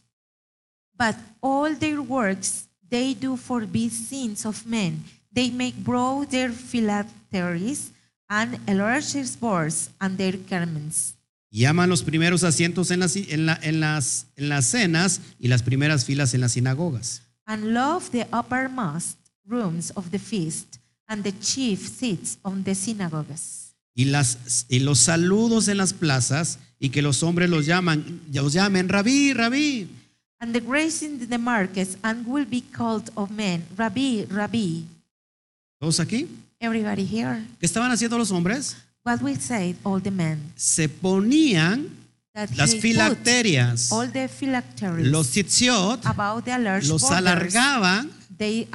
[0.99, 5.03] But all their works they do for be sins of men.
[5.35, 7.91] They make broad their phylacteries
[8.29, 11.15] and enlarge their borders and their garments.
[11.51, 15.63] Llaman los primeros asientos en las, en la- en las, en las cenas y las
[15.63, 17.21] primeras filas en las sinagogas.
[17.47, 23.62] And love the uppermost rooms of the feast and the chief seats on the synagogues.
[23.95, 28.53] Y, las, y los saludos en las plazas y que los hombres los llaman, los
[28.53, 29.89] llamen rabí, rabí.
[30.41, 34.85] And the grace in the markets and will be called of men, Rabbi, Rabbi.
[35.79, 36.27] ¿Todos aquí?
[36.59, 37.45] Everybody here.
[37.61, 38.77] ¿Qué estaban haciendo los hombres?
[39.05, 40.53] What we say, all the men.
[40.57, 41.89] Se ponían
[42.35, 48.67] That las filacterias, all the phylacteries los tzitziot, about the large los borders, alargaban they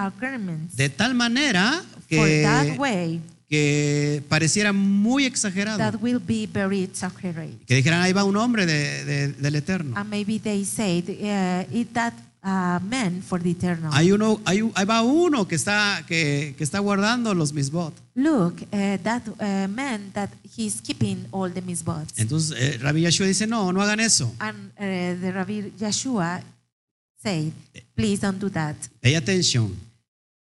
[0.75, 5.77] de tal manera For that que, way, que pareciera muy exagerado.
[5.77, 7.57] that will be very exaggerated.
[7.65, 9.95] Que dijeran, ahí va un hombre de- de- del Eterno.
[9.97, 13.89] And maybe they said, uh, it that uh, meant for the eternal.
[13.93, 17.93] Hay uno, hay, ahí va uno que está, que, que está guardando los misbot.
[18.15, 22.17] Look, uh, that uh, man that he's keeping all the misbots.
[22.17, 24.33] Entonces, eh, Rabbi Yeshua dice, no, no hagan eso.
[24.39, 26.41] And the Rabbi Yeshua
[27.23, 27.53] said,
[27.95, 28.75] please don't do that.
[29.01, 29.73] Pay attention.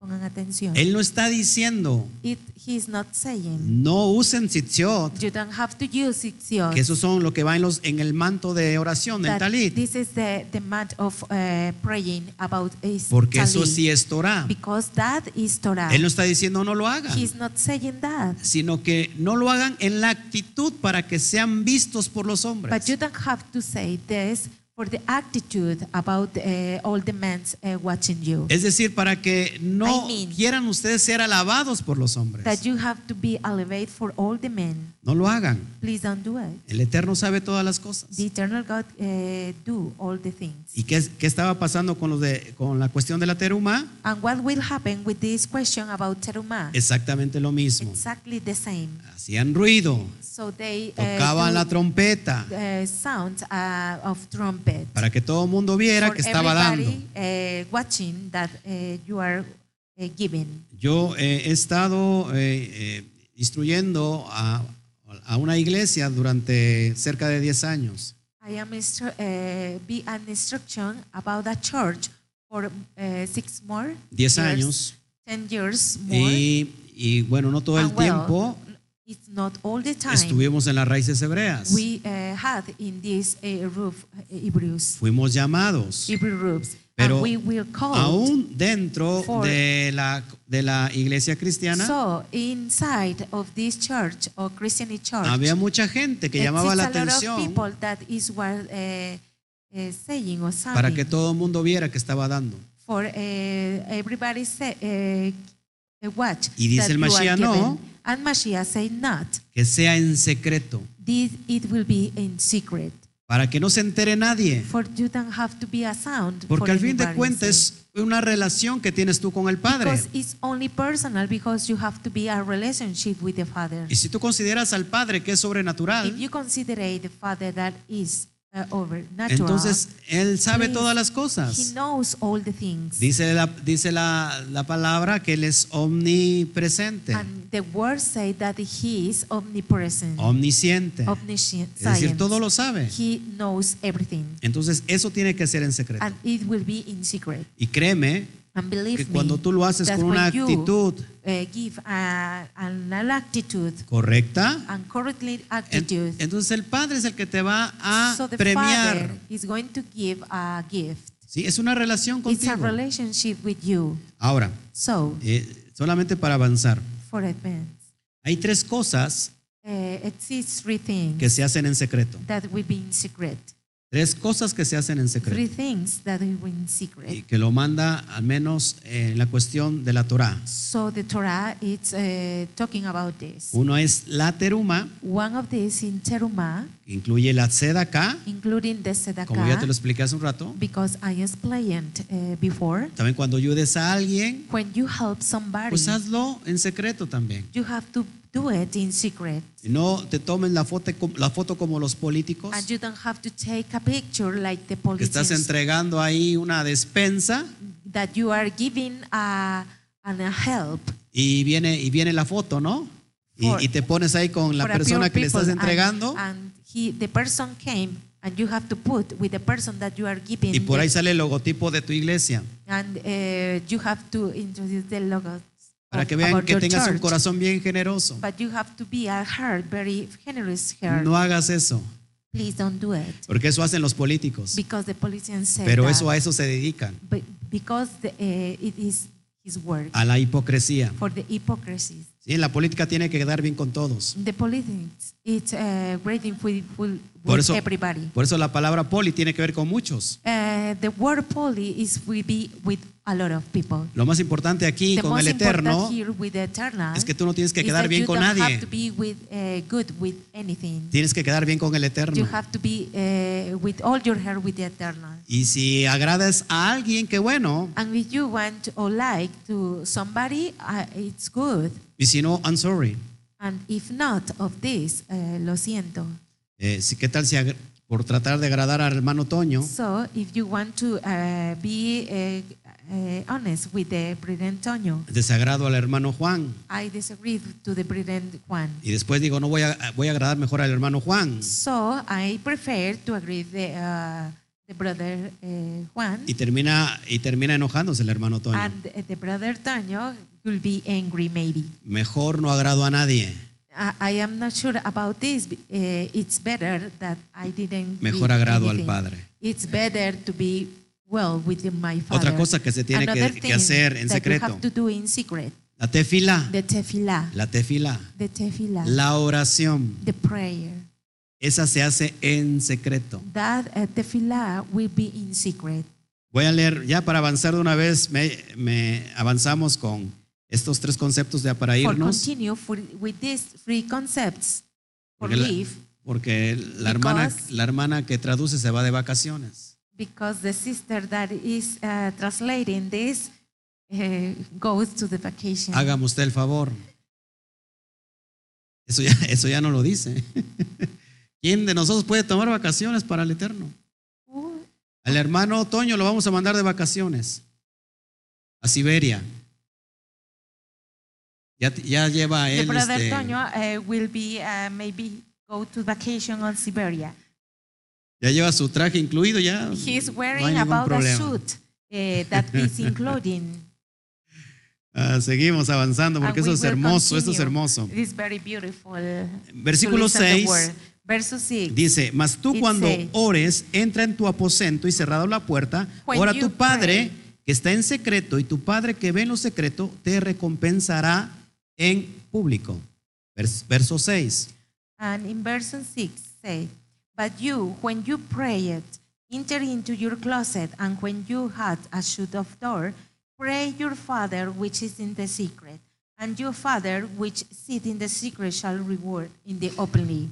[0.02, 0.76] Pongan atención.
[0.76, 5.84] Él no está diciendo, It, he's not saying, no usen tzitziot, you don't have to
[5.84, 6.34] use
[6.74, 9.72] que esos son lo que va en, los, en el manto de oración, del talit.
[9.76, 14.44] this is the, the mat of uh, praying about is Porque eso sí es Torah.
[14.48, 15.94] Because that is Torah.
[15.94, 18.34] Él no está diciendo no lo hagan, He's not saying that.
[18.42, 22.50] sino que no lo hagan en la actitud para que sean vistos por los But
[22.50, 22.86] hombres.
[22.86, 27.76] you don't have to say this for the attitude about uh, all the men uh,
[27.82, 28.46] watching you.
[28.48, 32.44] Es decir, para que no I mean- quieran ustedes ser alabados por los hombres.
[32.44, 34.94] That you have to be elevated for all the men.
[35.02, 35.60] No lo hagan.
[35.80, 36.58] Please don't do it.
[36.68, 38.08] El Eterno sabe todas las cosas.
[38.16, 40.54] The eternal God uh, do all the things.
[40.74, 43.86] ¿Y qué, qué estaba pasando con, los de, con la cuestión de la teruma?
[44.04, 46.70] And what will happen with this question about teruma?
[46.72, 47.90] Exactamente lo mismo.
[47.90, 48.88] Exactly the same.
[49.14, 52.46] Hacían ruido, So they tocaban do, la trompeta
[52.86, 54.61] sound uh, of trumpet.
[54.92, 56.88] Para que todo el mundo viera for que estaba dando.
[56.90, 59.40] uh, watching that uh, you are
[59.98, 60.46] uh, giving.
[60.80, 62.28] Yo he estado
[63.36, 64.62] instruyendo a,
[65.26, 68.14] a una iglesia durante cerca de 10 años.
[68.48, 72.08] I am instru- uh, be an instruction about a church
[72.48, 72.70] for uh,
[73.32, 74.94] six more 10 years, años.
[75.24, 76.32] ten years more.
[76.32, 78.56] Y, y bueno, no todo el And well, tiempo
[79.06, 80.14] it's not all the time.
[80.14, 81.72] estuvimos en las raíces hebreas.
[81.72, 86.08] we uh, had in this uh, roof uh, Hebrews, Fuimos llamados.
[86.20, 87.94] Roofs, Pero and we call.
[87.94, 94.50] Aún dentro for- de la, de la iglesia cristiana So inside of this church or
[94.50, 97.98] Christian church, había mucha gente que llamaba la exists a lot of atención people that
[98.08, 102.56] is what uh, saying or para que todo el mundo viera que estaba dando.
[102.84, 105.32] for everybody say,
[106.14, 106.48] watch.
[106.56, 107.78] Y dice el Mashiach, no.
[108.04, 109.26] And Mashiach say not.
[109.52, 112.92] Que sea en secreto, This it will be in secret.
[113.32, 114.60] para que no se entere nadie.
[114.62, 116.44] For you don't have to be a sound.
[116.46, 119.90] Porque al fin de cuentas es una relación que tienes tú con el Padre.
[119.90, 123.86] Because it's only personal because you have to be a relationship with the Father.
[123.88, 128.28] Y si tú consideras al Padre que es If you consider the Father that is
[128.54, 131.72] uh, overnatural, entonces Él sabe please, todas las He cosas.
[131.72, 132.98] knows all the things.
[132.98, 138.56] Dice la, dice la, la palabra que Él es omnipresente, And the word say that
[138.58, 141.06] He is omnipresent, omnisciente.
[141.06, 141.70] omniscient.
[141.76, 142.88] Es decir, todo lo sabe.
[142.96, 144.24] He knows everything.
[144.40, 146.04] Entonces eso tiene que ser en secreto.
[146.04, 147.46] And it will be in secret.
[147.58, 150.94] Y créeme And believe que me, cuando tú lo haces con una actitud
[151.24, 155.86] uh, give a, an attitude correcta, and correctly en-
[156.18, 158.96] entonces el Padre es el que te va a so the premiar.
[158.96, 161.08] Father is going to give a gift.
[161.26, 162.66] Sí, es una relación It's a contigo.
[162.66, 163.96] relationship with you.
[164.18, 167.70] Ahora, So, eh, solamente para avanzar, for advance,
[168.22, 169.32] hay tres cosas
[169.64, 169.70] uh,
[170.06, 172.18] exists three things que se hacen en secreto.
[172.26, 173.38] that will be in secret.
[173.92, 175.54] Tres cosas que se hacen en Three secreto.
[175.54, 177.26] things that will be in Y secret.
[177.26, 180.40] que lo manda al menos en la cuestión de la Torah.
[180.46, 183.50] So the Torah is uh, talking about this.
[183.52, 188.94] Uno es la teruma, One of these in Teruma, que incluye la tzedakah, including the
[189.26, 190.54] como ya te lo expliqué hace un rato.
[190.58, 192.88] because I explained uh, before.
[192.96, 197.44] También cuando ayudes a alguien, When you help somebody, pues hazlo en secreto también.
[197.52, 199.42] you have to do it in secret.
[199.62, 203.20] Y no te tomen la foto, la foto como los políticos, And you don't have
[203.22, 207.44] to take a picture like the que estás entregando ahí una despensa
[207.92, 209.64] that you are giving a,
[210.02, 210.80] an a help
[211.12, 212.88] y viene, y viene la foto, ¿no?
[213.36, 215.42] Y, For- y te pones ahí con la for a persona pure que le estás
[215.42, 215.52] people.
[215.52, 219.78] And- entregando And, he, the person came and you have to put with the person
[219.78, 222.42] that you are giving y por the- ahí sale el logotipo de tu iglesia.
[222.66, 225.40] and uh, you have to introduce the logo
[225.92, 228.16] Para que vean que tengas un corazón bien generoso.
[228.20, 231.04] But you have to be a heart, very generous heart.
[231.04, 231.82] No hagas eso,
[232.32, 233.14] Please don't do it.
[233.26, 234.56] porque eso hacen los políticos.
[234.56, 238.78] Because the politicians say Pero eso a eso se dedican, But because the, uh, it
[238.78, 239.08] is
[239.44, 240.90] his work a la hipocresía.
[240.98, 242.06] for the hypocrisy.
[242.24, 244.16] Sí, la política tiene que quedar bien con todos.
[244.22, 248.06] The politics, it's uh, great with, with, Por with eso, everybody.
[248.14, 250.20] por eso la palabra poli tiene que ver con muchos.
[250.24, 253.88] Uh, the word poly is will be with a lot of people.
[253.94, 257.64] Lo más importante aquí the con el Eterno eternal es que tú no tienes que
[257.64, 258.40] quedar bien you con nadie.
[258.40, 260.14] have to be with, uh, good with.
[260.90, 262.28] Tienes que quedar bien con el You Eterno.
[262.32, 265.18] have to be uh, with all your heart with the eternal.
[265.26, 267.68] Y si agradas a alguien, qué bueno.
[267.74, 271.72] And if you want or like to somebody, uh, it's good.
[272.02, 272.96] Y si no, I'm sorry.
[273.38, 276.04] And if not of this, uh, lo siento.
[276.58, 277.54] Eh, si, ¿Qué tal si ag-
[277.86, 282.92] por tratar de agradar al hermano Toño, So if you want to uh, be uh,
[282.92, 286.52] uh, honest with the brother Antonio, desagrado al hermano Juan?
[286.68, 288.68] I disagree to the brother Juan.
[288.82, 291.40] Y después digo, no voy a, voy a agradar mejor al hermano Juan.
[291.44, 294.30] So I prefer to agree the, uh,
[294.66, 298.56] the brother uh, Juan, Y termina, y termina enojándose el hermano Toño.
[298.58, 300.14] and the brother Toño
[300.44, 301.64] will be angry maybe.
[301.84, 303.32] Mejor no agrado a nadie.
[303.74, 305.46] I, I am not sure about this.
[305.46, 305.56] Uh,
[306.12, 308.00] it's better that I didn't.
[308.02, 308.86] Mejor agrado al anything.
[308.86, 309.16] Padre.
[309.40, 310.68] It's better to be
[311.08, 312.28] well with my father.
[312.28, 314.46] Otra cosa que se tiene que- que hacer en secreto.
[314.48, 315.52] You have to do in secret.
[315.78, 317.30] La tefila, The tefillah.
[317.34, 318.86] la tefila, The tefillah.
[318.86, 319.96] la oración.
[320.04, 320.72] the prayer.
[321.40, 323.20] esa se hace en secreto.
[323.32, 325.84] That uh, tefillah will be in secret.
[326.30, 330.12] Voy a leer, ya para avanzar de una vez, me, me avanzamos con
[330.52, 334.62] estos tres conceptos ya para irnos, continue for, with these three concepts
[335.18, 335.70] for Porque la- live,
[336.04, 339.76] porque la hermana, Because- la hermana que traduce se va de vacaciones.
[339.96, 343.30] because the sister that is uh, translating this
[343.92, 345.74] uh, goes to the vacation.
[345.74, 346.70] Hágame usted el favor.
[348.86, 350.22] Eso ya, eso ya no lo dice.
[351.40, 353.70] ¿Quién de nosotros puede tomar vacaciones para el Eterno?
[355.04, 357.42] Al hermano Otoño lo vamos a mandar de vacaciones
[358.60, 359.20] a Siberia.
[361.62, 362.66] Ya, ya lleva él.
[362.66, 367.14] brother este, Toño uh, will be uh, maybe go to vacation on Siberia.
[368.20, 369.70] ya lleva su traje incluido ya.
[369.72, 371.16] He's no wearing ningún about a problema.
[371.16, 371.52] suit
[371.92, 373.62] uh, that is including.
[374.92, 377.88] Ah, seguimos avanzando porque eso es hermoso, esto es hermoso.
[377.92, 378.98] It is very beautiful.
[379.54, 380.72] Versículo listen the 6 word.
[381.04, 381.74] Verso 6.
[381.76, 386.32] dice, mas tú cuando says- ores, entra en tu aposento y cerrado la puerta, ora
[386.32, 387.12] a tu Padre pray.
[387.46, 391.30] que está en secreto y tu Padre que ve en lo secreto te recompensará
[391.76, 392.78] en público.
[393.36, 394.48] Vers- Verso 6.
[394.98, 396.10] And in verse 6
[396.42, 396.68] say,
[397.16, 398.84] But you, when you pray it,
[399.30, 402.92] enter into your closet, and when you had a shut of door,
[403.38, 405.80] pray your Father which is in the secret,
[406.18, 410.28] and your Father which sit in the secret shall reward in the openly.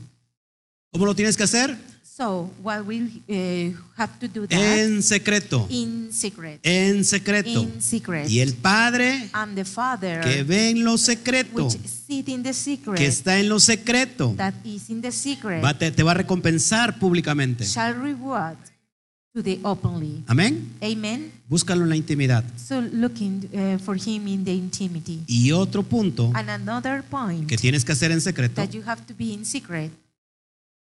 [0.93, 1.77] ¿Cómo lo tienes que hacer?
[2.17, 5.67] So, what we uh, have to do that En secreto.
[5.71, 6.59] in secret.
[6.65, 7.63] En secreto.
[7.63, 8.29] In secret.
[8.29, 12.53] Y el Padre and the Father que ve en lo secreto, which sit in the
[12.53, 16.11] secret, que está en lo secreto, that is in the secret, va- te, te va
[16.11, 17.65] a recompensar públicamente.
[17.65, 18.59] shall reward
[19.33, 20.25] to the openly.
[20.27, 20.69] Amén.
[20.83, 21.31] Amen.
[21.49, 22.45] Búscalo en la intimidad.
[22.57, 25.23] So looking uh, for him in the intimity.
[25.27, 29.03] Y otro punto And another point que tienes que hacer en secreto that you have
[29.07, 29.93] to be in secret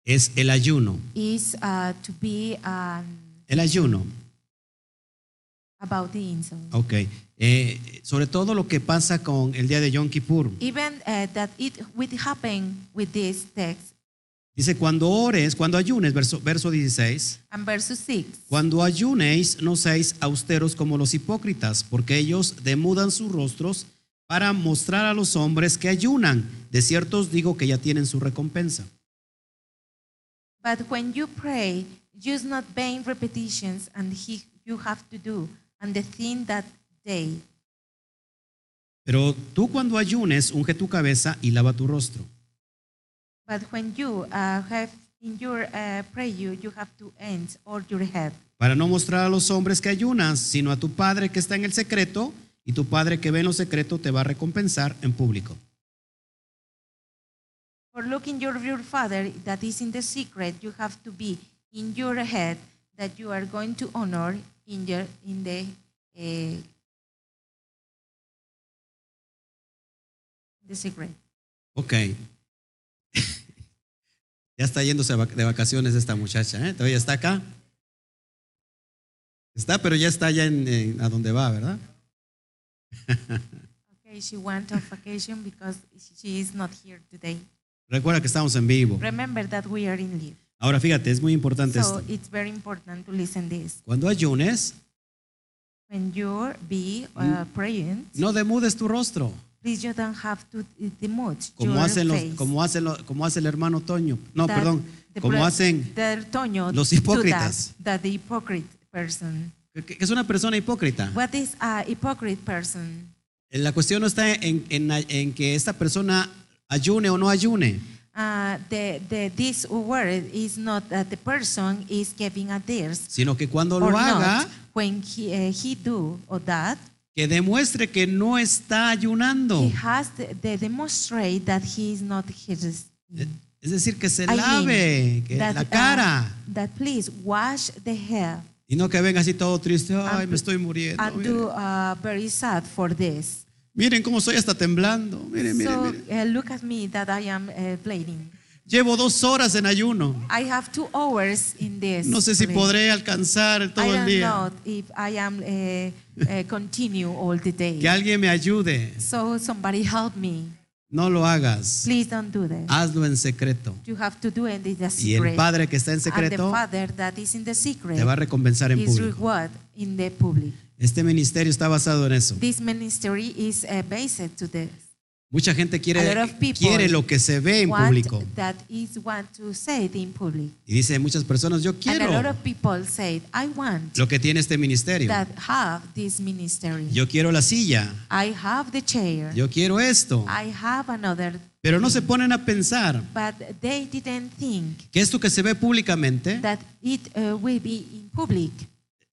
[0.04, 0.98] es el ayuno.
[1.14, 3.04] is uh, to be um,
[3.48, 4.04] El ayuno.
[5.80, 6.68] about the incense.
[6.72, 6.92] Ok.
[7.36, 10.50] Eh, sobre todo lo que pasa con el día de Yom Kippur.
[10.60, 13.94] Even uh, that it will happen with this text
[14.58, 18.26] Dice, cuando ores, cuando ayunes, verso, verso 16, and verse 6.
[18.48, 23.86] cuando ayunéis, no seáis austeros como los hipócritas, porque ellos demudan sus rostros
[24.26, 26.50] para mostrar a los hombres que ayunan.
[26.72, 28.84] De cierto os digo que ya tienen su recompensa.
[30.62, 31.86] But when you pray,
[32.20, 35.48] use not vain repetitions, and he, you have to do,
[35.80, 36.64] and the thing that
[37.04, 37.40] day.
[39.04, 42.22] Pero tú cuando ayunes, unge tu cabeza y lava tu rostro.
[43.46, 44.90] But when you uh, have
[45.22, 49.28] in your uh, prayer, you have to end or your head, para no mostrar a
[49.28, 52.34] los hombres que ayunas, sino a tu Padre que está en el secreto,
[52.64, 55.56] y tu Padre que ve en lo secreto te va a recompensar en público.
[57.98, 61.36] For looking your your Father that is in the secret, you have to be
[61.74, 62.56] in your head
[62.94, 64.38] that you are going to honor
[64.70, 65.66] in your in the
[66.14, 66.62] uh,
[70.62, 71.10] the secret.
[71.74, 72.14] Ok.
[74.56, 76.74] ya está yéndose de vacaciones esta muchacha, ¿eh?
[76.74, 77.42] Todavía está acá.
[79.56, 81.78] Está, pero ya está ya en, en- a donde va, ¿verdad?
[84.06, 85.76] Okay, she went on vacation because
[86.16, 87.38] she is not here today.
[87.88, 88.98] Recuerda que estamos en vivo.
[89.00, 90.36] Remember that we are in leave.
[90.58, 92.12] Ahora fíjate, es muy importante So esto.
[92.12, 93.78] it's very important to listen this.
[93.84, 94.74] Cuando ayunes,
[95.90, 99.32] When you be uh, praying, no demudes tu rostro,
[99.62, 100.62] please you don't have to
[101.00, 102.34] demote como your hacen los, face.
[102.36, 104.18] como hacen lo- como hace el hermano Toño.
[104.34, 104.84] No, That perdón,
[105.18, 105.90] como hacen
[106.30, 107.68] Toño los hipócritas.
[107.78, 109.50] That, that the hypocrite person.
[109.86, 111.10] que es una persona hipócrita.
[111.14, 113.08] What is a hypocrite person?
[113.50, 116.28] La cuestión no está en, en- en que esta persona
[116.68, 117.80] ayune o no ayune.
[118.14, 123.36] Uh, the, the, this word is not that the person is giving a this sino
[123.36, 124.48] que cuando lo haga, not.
[124.72, 126.78] When he, uh, he do or that,
[127.14, 129.60] que demuestre que no está ayunando.
[129.62, 132.86] he has to the demonstrate that he is not his.
[133.60, 136.24] Es decir, que se I lave que that, la uh, cara.
[136.52, 139.94] that please wash the hair y no que venga así todo triste.
[139.94, 141.02] Ay, and- me estoy muriendo.
[141.02, 143.46] and do uh, very sad for this.
[143.78, 145.20] Miren cómo estoy hasta temblando.
[145.30, 146.04] Miren, miren, so miren.
[146.10, 148.28] uh, look at me that I am uh, bleeding.
[148.66, 150.16] Llevo dos horas en ayuno.
[150.28, 152.04] I have two hours in this.
[152.08, 152.58] No sé si place.
[152.58, 154.52] podré alcanzar I todo el día.
[154.64, 157.78] if I am uh, continue all the day.
[157.78, 158.92] Que alguien me ayude.
[158.98, 160.42] So somebody help me.
[160.90, 161.82] No lo hagas.
[161.84, 162.64] Please don't do that.
[162.66, 163.76] Hazlo en secreto.
[163.86, 165.36] You have to do it in the Y el secret.
[165.36, 166.50] Padre que está en the secreto
[166.96, 169.06] that is in the secret te va a recompensar en público.
[169.06, 170.52] reward in the public.
[170.78, 172.36] Este ministerio está basado en eso.
[172.36, 174.68] This ministry is uh, based to this.
[175.30, 178.24] Mucha gente quiere, lo que se ve en público.
[178.34, 180.50] that is want to say it in public.
[180.66, 184.08] Y dice muchas personas, yo And a lot quiero of people say, I want lo
[184.08, 185.06] que tiene este ministerio.
[185.08, 186.88] that have this ministry.
[186.92, 187.92] Yo quiero la silla.
[188.10, 189.34] I have the chair.
[189.34, 190.24] Yo quiero esto.
[190.26, 191.38] I have another.
[191.60, 195.54] Pero no se ponen a pensar But they didn't think que esto que se ve
[195.54, 198.52] públicamente, that it uh, will be in public.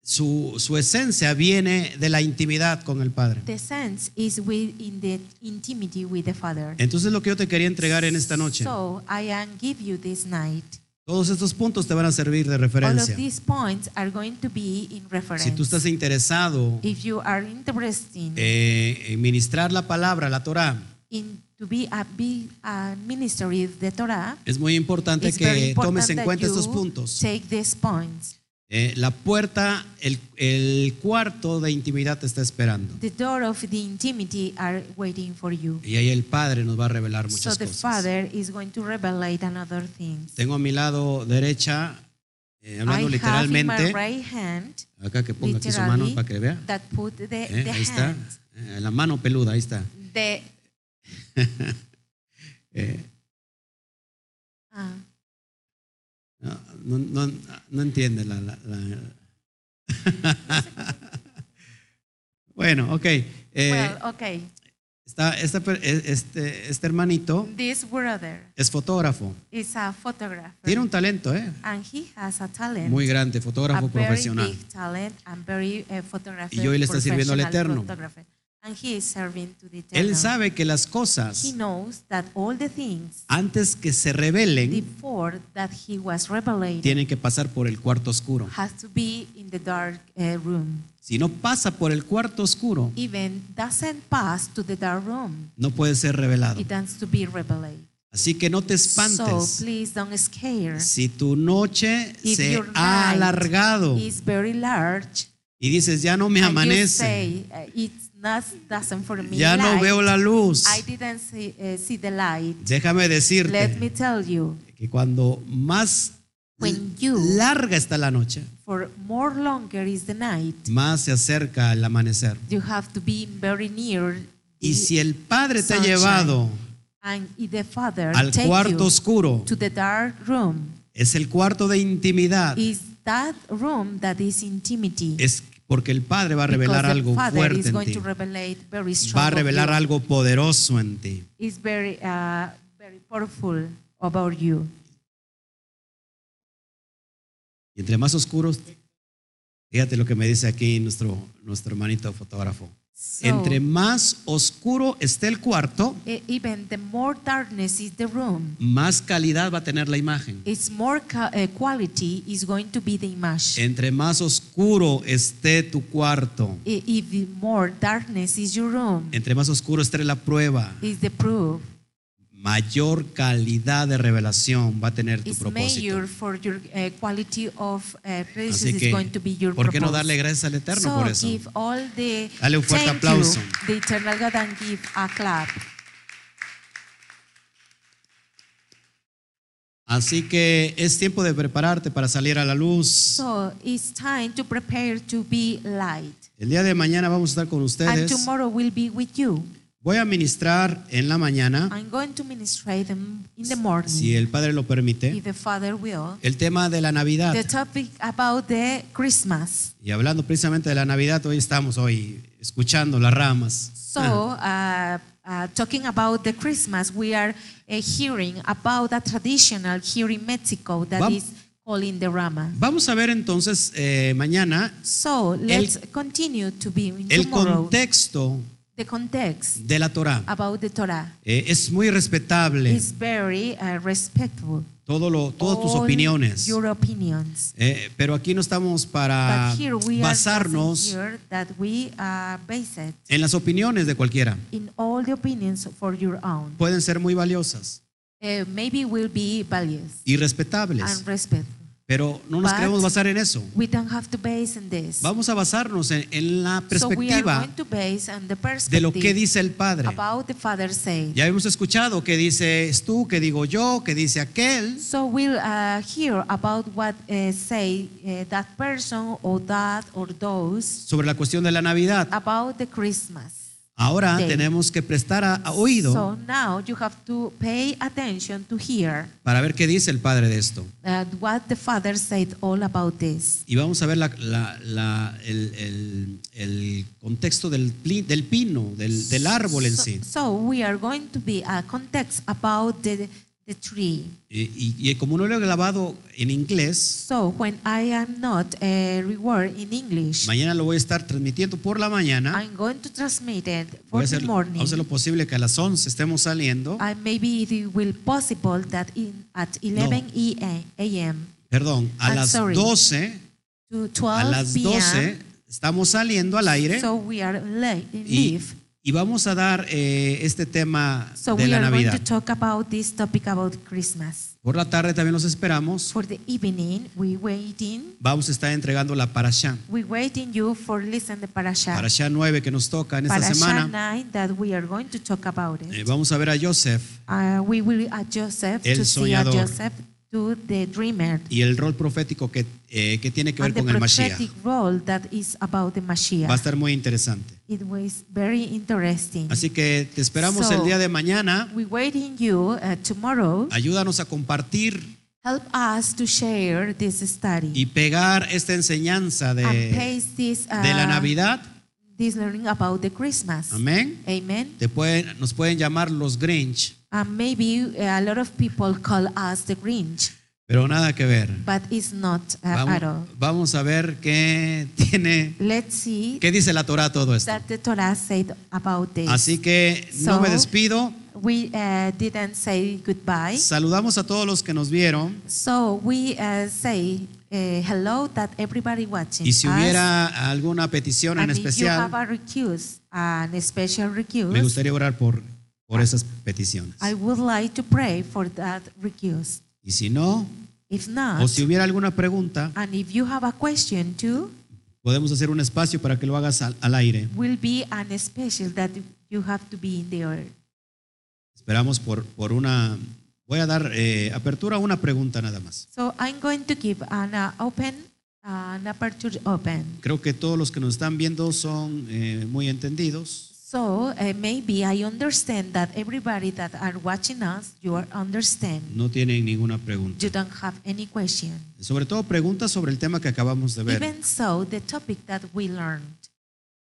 [0.05, 3.41] Su, su esencia viene de la intimidad con el Padre.
[3.45, 6.75] The sense is within the intimity with the Father.
[6.77, 9.97] Entonces lo que yo te quería entregar en esta noche, So I am give you
[9.97, 10.65] this night.
[11.05, 13.13] todos estos puntos te van a servir de All referencia.
[13.13, 15.45] of these points are going to be in reference.
[15.45, 20.81] Si tú estás interesado if you are interested eh, en ministrar la palabra, la Torah,
[21.09, 25.83] in to be a, be a ministry of the Torah, es muy importante que important
[25.85, 27.19] tomes en cuenta estos puntos.
[27.19, 28.35] take these points.
[28.75, 32.91] Eh, la puerta, el, el cuarto de intimidad te está esperando.
[32.99, 35.79] The door of the intimity are waiting for you.
[35.83, 37.81] Y ahí el Padre nos va a revelar So muchas the cosas.
[37.81, 40.31] Father is going to revelate another things.
[40.33, 41.99] Tengo a mi lado derecha,
[42.63, 46.09] eh, I hablando have in my literalmente, right hand acá que ponga aquí su mano
[46.15, 46.59] para que vea.
[46.65, 49.83] that put the, Eh, the ahí está, hand, eh, la mano peluda, ahí está.
[50.13, 50.41] the
[52.75, 52.99] Eh,
[54.71, 54.95] ah,
[56.43, 57.31] no, no, no,
[57.71, 58.35] no entiende la...
[58.41, 58.97] la- la-
[62.55, 63.05] bueno, ok.
[63.05, 63.25] eh,
[63.71, 64.47] well, okay.
[65.05, 69.33] está, esta per- eh, este, este hermanito This brother es fotógrafo.
[69.51, 71.51] is a photographer, Tiene un talento, ¿eh?
[71.63, 74.47] and he has a talent, Muy grande, a fotógrafo very profesional.
[74.49, 76.01] big talent, and very uh,
[76.51, 77.81] Y hoy le está sirviendo al Eterno.
[77.81, 78.25] photographer.
[78.65, 82.57] And he is serving to the Él sabe que las He cosas, knows that all
[82.57, 87.67] the things antes que se revelen, before that he was revelated tienen que pasar por
[87.67, 88.47] el cuarto oscuro.
[88.55, 90.81] has to be in the dark uh, room.
[91.01, 95.51] Si no pasa por el cuarto oscuro, Even doesn't pass to the dark room.
[95.57, 96.61] no puede ser revelado.
[96.61, 97.77] It has to be revealed.
[98.13, 99.57] Así que no te So espantes.
[99.59, 100.79] please don't scare.
[100.79, 105.27] Si tu noche If se your ha night alargado is very large,
[105.59, 108.02] y dices, ya no me and you amanece, say uh, it's
[108.69, 109.37] doesn't for me.
[109.37, 112.55] ya no light, veo la luz, I didn't see, uh, see the light.
[112.65, 116.13] déjame Let me decirte tell you, que cuando más
[116.59, 120.55] When you- larga está la noche, for more longer is the night.
[120.69, 122.37] más se acerca el amanecer.
[122.49, 124.21] You have to be very near.
[124.59, 126.49] Y si el Padre te ha llevado
[127.01, 131.27] and if the Father al take cuarto you oscuro, to the dark room, es el
[131.27, 135.15] cuarto de intimidad, is that room that is intimity.
[135.19, 135.43] es
[135.73, 137.99] porque el Padre va a revelar algo fuerte is en ti.
[139.15, 141.23] Va a revelar algo poderoso en ti.
[141.63, 143.67] Very uh, very powerful
[143.99, 144.67] about you.
[147.73, 148.59] Y entre más oscuros,
[149.71, 152.69] fíjate lo que me dice aquí nuestro, nuestro hermanito fotógrafo.
[152.95, 158.55] So, Entre más oscuro esté el cuarto, e- even the more darkness is the room,
[158.59, 160.41] más calidad va a tener la imagen.
[160.45, 163.57] its more uh, quality is going to be the image.
[163.59, 169.49] Entre más oscuro esté tu cuarto, If the more darkness is your room, entre más
[169.49, 171.61] oscuro esté la prueba, is the proof.
[172.43, 175.95] Mayor calidad de revelación va a tener tu propósito.
[175.95, 176.07] uh,
[178.33, 180.93] praises Así que, going to be your ¿por qué no darle gracias al Eterno so
[180.95, 181.25] por eso?
[181.25, 183.39] give all the Dale un fuerte aplauso.
[183.39, 185.47] You, the eternal God and give a clap.
[189.85, 192.89] Así que es tiempo de prepararte para salir a la luz.
[192.89, 196.13] So it's time to prepare to be light.
[196.37, 198.11] El día de mañana vamos a estar con And ustedes.
[198.11, 199.41] tomorrow will be with you.
[199.83, 204.15] Voy a ministrar en la mañana, I'm going to ministrate them in the morning, si
[204.15, 206.17] el Padre lo permite, if the Father will.
[206.21, 207.33] el tema de la Navidad.
[207.33, 209.73] The topic about the Christmas.
[209.83, 213.71] Y hablando precisamente de la Navidad, hoy estamos hoy escuchando las ramas.
[213.73, 217.35] So, uh, uh, talking about the Christmas, we are
[217.67, 221.25] uh, hearing about a traditional here in Mexico that is
[221.81, 222.51] in the Rama.
[222.55, 228.39] Vamos a ver entonces eh, mañana So, let's continue to be in el contexto
[228.75, 230.23] The context de la Torah.
[230.25, 234.63] about the Torah Eh, es muy respetable is very uh, respectful.
[234.85, 236.47] todo lo, todas tus All opiniones.
[236.47, 237.53] Your opinions.
[237.57, 242.37] Eh, pero aquí no estamos para But here we basarnos are here that we uh,
[242.47, 244.37] base it en las opiniones de cualquiera.
[244.51, 246.51] in all the opinions for your own.
[246.57, 247.81] Pueden ser muy valiosas
[248.21, 251.62] Uh, maybe will be values y respetables, and respectful.
[251.93, 253.43] Pero no nos But queremos basar en eso.
[253.53, 254.99] We don't have to base in this.
[255.03, 258.91] Vamos a basarnos en, en la so perspectiva going to base on the de lo
[258.91, 259.87] que perspective dice el Padre.
[259.87, 261.13] about the Father said.
[261.13, 264.81] Ya hemos escuchado que dices tú, que digo yo, que dice aquel.
[264.81, 270.65] So we'll uh, hear about what uh, say uh, that person or that or those
[270.65, 272.07] sobre la cuestión de la Navidad.
[272.11, 273.42] about the Christmas.
[273.75, 274.27] Ahora day.
[274.27, 279.07] tenemos que prestar a- a oído So now you have to pay attention to hear
[279.23, 280.63] para ver qué dice el Padre de esto.
[281.19, 283.43] what the Father said all about this.
[283.47, 288.71] Y vamos a ver la- la- la- el, el- el contexto del, pli- del pino,
[288.77, 290.01] del, del árbol en So, sí.
[290.03, 293.09] so we are going to be a context about the,
[293.45, 294.05] the tree.
[294.29, 299.01] Y, y- como no lo he grabado en inglés, So when I am not a
[299.05, 302.33] reward in English, mañana lo voy a estar transmitiendo por la mañana.
[302.41, 304.59] I'm going to transmit it Voy for a hacer, the morning.
[304.61, 306.77] a hacer lo posible que a las 11 estemos saliendo.
[306.79, 310.37] And maybe it will possible that in at 11 e-
[310.77, 311.17] a.m.
[311.49, 312.55] Perdón, a I'm las sorry.
[312.55, 313.19] 12,
[313.69, 313.87] to a
[314.23, 314.71] 12 las p.m.
[314.73, 315.17] 12
[315.49, 318.39] estamos saliendo al aire So we are late y.
[318.85, 321.99] y vamos a dar eh, este tema So de we la are going Navidad.
[321.99, 324.31] to talk about this topic about Christmas.
[324.43, 325.93] Por la tarde también los esperamos.
[325.93, 327.95] For the evening, we waiting.
[328.01, 329.57] Vamos a estar entregando la Parashá.
[329.69, 331.73] We waiting you for listen the parasha.
[331.73, 333.69] Parashá 9 que nos toca en esta semana.
[333.71, 335.71] 9 that we are going to talk about it.
[335.71, 339.33] Eh, vamos a ver a Joseph Uh, we will Joseph El to see a soñador.
[339.47, 339.71] Joseph
[340.11, 341.21] to the dreamer.
[341.29, 342.45] y el rol profético que,
[342.75, 344.17] eh, que tiene que ver And the con el Mashiach.
[344.17, 347.35] prophetic role that is about the Va a estar muy interesante.
[347.47, 349.27] It was very interesting.
[349.31, 351.51] Así que te esperamos So- el día de mañana.
[351.53, 353.47] We waiting you uh, tomorrow.
[353.51, 359.43] Ayúdanos a compartir Help us to share this study y pegar esta enseñanza de,
[360.17, 361.41] this, uh, de la Navidad.
[361.95, 363.53] this learning about the Christmas.
[363.53, 364.01] Amén.
[364.07, 364.51] Amen.
[364.57, 369.07] Te pueden, nos pueden llamar los Grinch, And maybe uh, a lot of people call
[369.15, 370.11] us the Grinch,
[370.45, 371.29] pero nada que ver.
[371.45, 373.07] but it's not uh, at all.
[373.17, 377.31] Vamos, a ver qué tiene, Let's see qué dice la Torah todo esto.
[377.31, 379.09] that the Torah said about this.
[379.09, 380.93] Así que no me despido.
[381.15, 383.37] We uh, didn't say goodbye.
[383.37, 385.21] Saludamos a todos los que nos vieron.
[385.27, 387.35] So we uh, say uh,
[387.65, 389.53] hello that everybody watching Y si us.
[389.53, 394.97] hubiera alguna petición en you especial, have a request, an special request, me gustaría orar
[394.97, 395.21] por,
[395.67, 396.75] por esas peticiones.
[396.81, 399.42] I would like to pray for that request.
[399.63, 400.27] Y si no,
[400.69, 404.29] If not, o si hubiera alguna pregunta, and if you have a question too,
[404.81, 407.07] podemos hacer un espacio para que lo hagas al, al aire.
[407.15, 408.71] will be an that
[409.09, 410.31] you have to be in the earth.
[411.35, 412.77] Esperamos por, por una...
[413.25, 415.67] Voy a dar eh, apertura a una pregunta nada más.
[415.73, 417.73] So I'm going to give an uh, open,
[418.23, 419.65] uh, an aperture open.
[419.81, 423.32] Creo que todos los que nos están viendo son eh, muy entendidos.
[423.53, 428.63] So uh, maybe I understand that everybody that are watching us, you are understand.
[428.75, 430.03] No tienen ninguna pregunta.
[430.03, 431.39] You don't have any question.
[431.59, 433.75] Sobre todo preguntas sobre el tema que acabamos de ver.
[433.75, 435.85] Even so, the topic that we learned,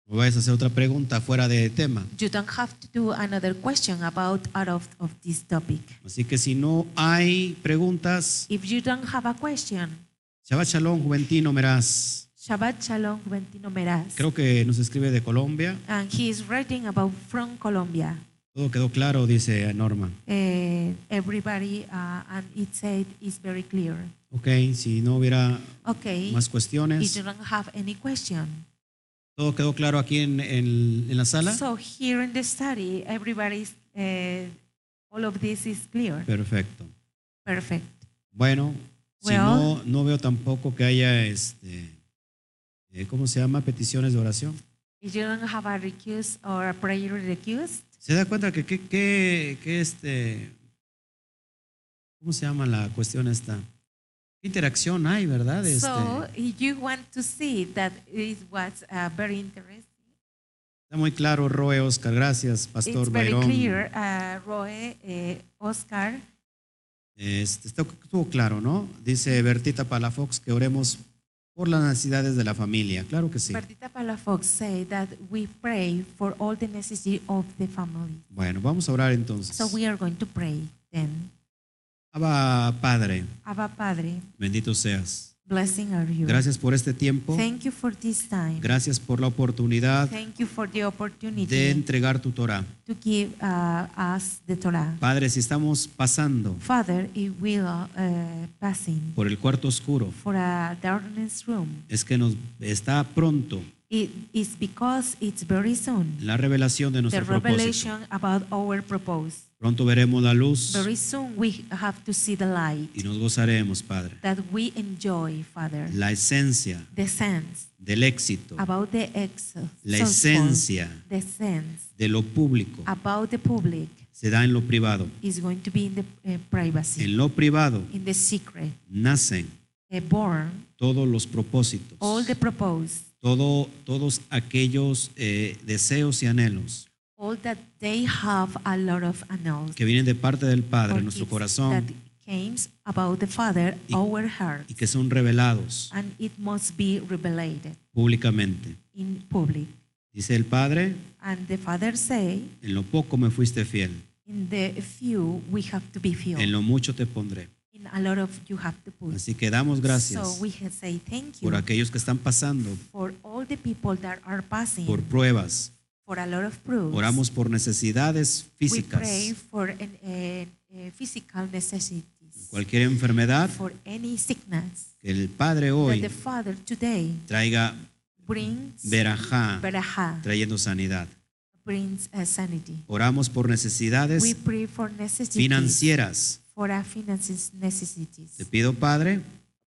[0.08, 2.08] No vayas a hacer otra pregunta fuera de tema.
[2.20, 5.82] you don't have to do another question about out of, of this topic.
[6.04, 9.96] Así que si no hay preguntas, If you don't have a question,
[10.50, 12.29] Shabbat Shalom, Juventino Meraz.
[12.40, 14.16] Shabbat Shalom, Juventino Meraz.
[14.16, 15.78] Creo que nos escribe de Colombia.
[15.88, 18.18] And he is writing about from Colombia.
[18.54, 20.10] Todo quedó claro, dice Norma.
[20.26, 23.96] Uh, everybody, uh, and it said is very clear.
[24.32, 27.14] Ok, si no hubiera Okay, más if cuestiones.
[27.16, 28.48] you don't have any question.
[29.36, 31.54] Todo quedó claro aquí en, en- en la sala.
[31.54, 34.48] So here in the study, everybody's, uh,
[35.12, 36.24] all of this is clear.
[36.26, 36.86] Perfecto.
[37.46, 37.86] Perfect.
[38.32, 38.74] Bueno,
[39.22, 41.90] si Well- no, no veo tampoco que haya, este, eh,
[43.10, 43.62] ¿cómo se llama?
[43.62, 44.56] Peticiones de oración.
[45.02, 48.80] If you don't have a request or a prayer request, ¿Se da cuenta que, que,
[48.80, 50.50] que, que este,
[52.20, 53.60] ¿cómo se llama la cuestión esta?
[54.42, 55.68] ¿Qué interacción hay, verdad?
[55.68, 59.84] Este, so you want to see that it was uh, very interesting.
[60.84, 62.14] está muy claro, Roe, Oscar.
[62.14, 63.44] Gracias, Pastor It's very Byron.
[63.44, 66.20] clear, uh, Roe, uh, Oscar.
[67.16, 68.88] Este, estuvo claro, ¿no?
[69.04, 71.00] Dice Bertita Palafox que oremos
[71.60, 73.04] por las necesidades de la familia.
[73.04, 73.52] Claro que sí.
[73.52, 78.18] Bertita Palafox say that we pray for all the necessity of the family.
[78.30, 79.58] Bueno, vamos a orar entonces.
[79.58, 81.30] So we are going to pray then.
[82.14, 85.29] Abba, Padre, Abba Padre, bendito seas.
[85.50, 86.28] Blessing are you.
[86.28, 87.36] Gracias por este tiempo.
[87.36, 88.60] Thank you for this time.
[88.62, 92.64] Gracias por la oportunidad Thank you for the opportunity de entregar tu Torah.
[92.86, 94.96] to give uh, us the Torah.
[95.00, 100.36] Padre, si estamos pasando Father, if we are uh, passing por el cuarto oscuro, for
[100.36, 106.16] a darkness room, es que nos está pronto it is because it's very soon.
[106.22, 107.58] la revelación de The nuestro propósito.
[107.58, 109.49] revelation about our purpose.
[109.60, 113.84] Pronto veremos la luz Very soon we have to see the light y nos gozaremos,
[113.84, 114.16] Padre.
[114.22, 115.90] that we enjoy, Father.
[115.94, 122.22] La esencia The sense del éxito, about the ex- la esencia the sense de lo
[122.24, 125.08] público about the public se da en lo privado.
[125.22, 129.46] is going to be in the uh, privacy, En lo privado in the secret, nacen
[129.92, 136.89] uh, born todos los propósitos, all the proposed, todo, todos aquellos eh, deseos y anhelos
[137.20, 141.02] all that they have a lot of annals que vienen de parte del Padre, or
[141.04, 141.94] nuestro gifts corazón, that
[142.26, 142.56] came
[142.86, 147.76] about the Father, Y- our heart, y que son revelados and it must be revealed
[147.94, 148.76] públicamente.
[148.94, 149.68] in public.
[150.14, 153.92] Dice el Padre, And the Father say, en lo poco me fuiste fiel,
[154.26, 156.38] in the few we have to be few.
[156.40, 157.50] en lo mucho te pondré.
[157.74, 159.14] In a lot of you have to put.
[159.16, 163.14] Así que damos gracias So we say thank you por aquellos que están pasando for
[163.24, 165.72] all the people that are passing por pruebas.
[166.10, 166.96] For a lot of proofs.
[166.96, 170.46] Oramos por necesidades we pray físicas, for an, uh,
[170.88, 174.88] uh, physical necessities, cualquier enfermedad, for any sickness.
[175.00, 177.76] que el Padre That hoy the Father today traiga
[178.26, 181.08] brings verajá, trayendo sanidad.
[181.64, 182.76] brings uh, sanity.
[182.88, 186.40] Oramos por We necesidades pray for necessities, financieras.
[186.56, 188.32] for our finances necessities.
[188.36, 189.22] Te pido, Padre,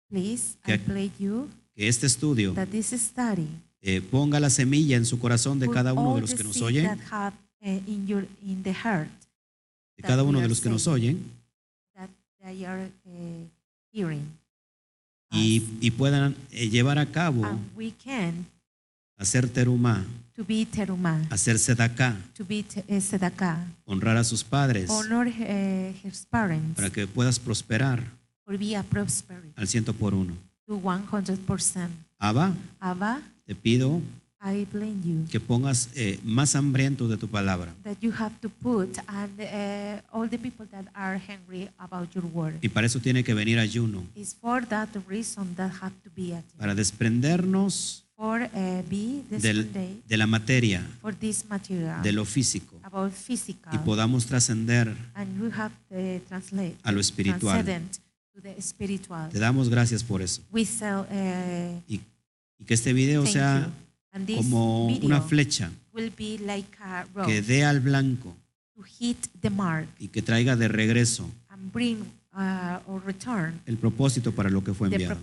[0.08, 3.46] Please, que- I pray you que este estudio that this study
[3.82, 6.86] eh, ponga la semilla en su corazón de cada uno de los que nos oyen,
[6.86, 7.36] that have
[7.86, 9.08] in your in the heart
[9.96, 11.22] de cada uno de los que nos oyen,
[11.94, 12.08] that
[12.40, 12.88] they are
[13.92, 14.22] hearing.
[15.32, 17.42] y, y puedan eh, llevar a cabo,
[19.16, 20.04] hacer terumá,
[20.34, 26.26] to be teruma, hacer sedacá, to be te- tzedakah, honrar a sus padres, honor his
[26.30, 28.02] parents, para que puedas prosperar
[29.56, 30.34] al ciento por uno.
[30.66, 31.88] to 100%.
[32.18, 33.20] Abba, Abba,
[33.52, 34.00] te pido
[34.44, 37.72] I blame you que pongas eh, más hambrientos de tu palabra.
[37.84, 42.24] that you have to put and uh, all the people that are hungry about your
[42.32, 42.54] word.
[42.60, 46.34] Y para eso tiene que venir ayuno, It's for that reason that have to be
[46.34, 49.68] at para desprendernos for uh, be this del-
[50.08, 54.92] de la materia, for this material de lo físico, about physical y podamos trascender.
[55.14, 57.62] and we have to translate a lo espiritual.
[57.62, 57.98] transcendent
[58.34, 59.28] to the spiritual.
[59.28, 60.42] Te damos gracias por eso.
[60.50, 62.00] We sell uh, Y,
[62.58, 63.70] y que este video thank sea
[64.36, 66.68] como video una flecha like
[67.26, 68.36] que dé al blanco
[68.74, 72.02] to hit the mark y que traiga de regreso and bring
[72.34, 75.14] uh, or return el propósito para lo que fue enviado.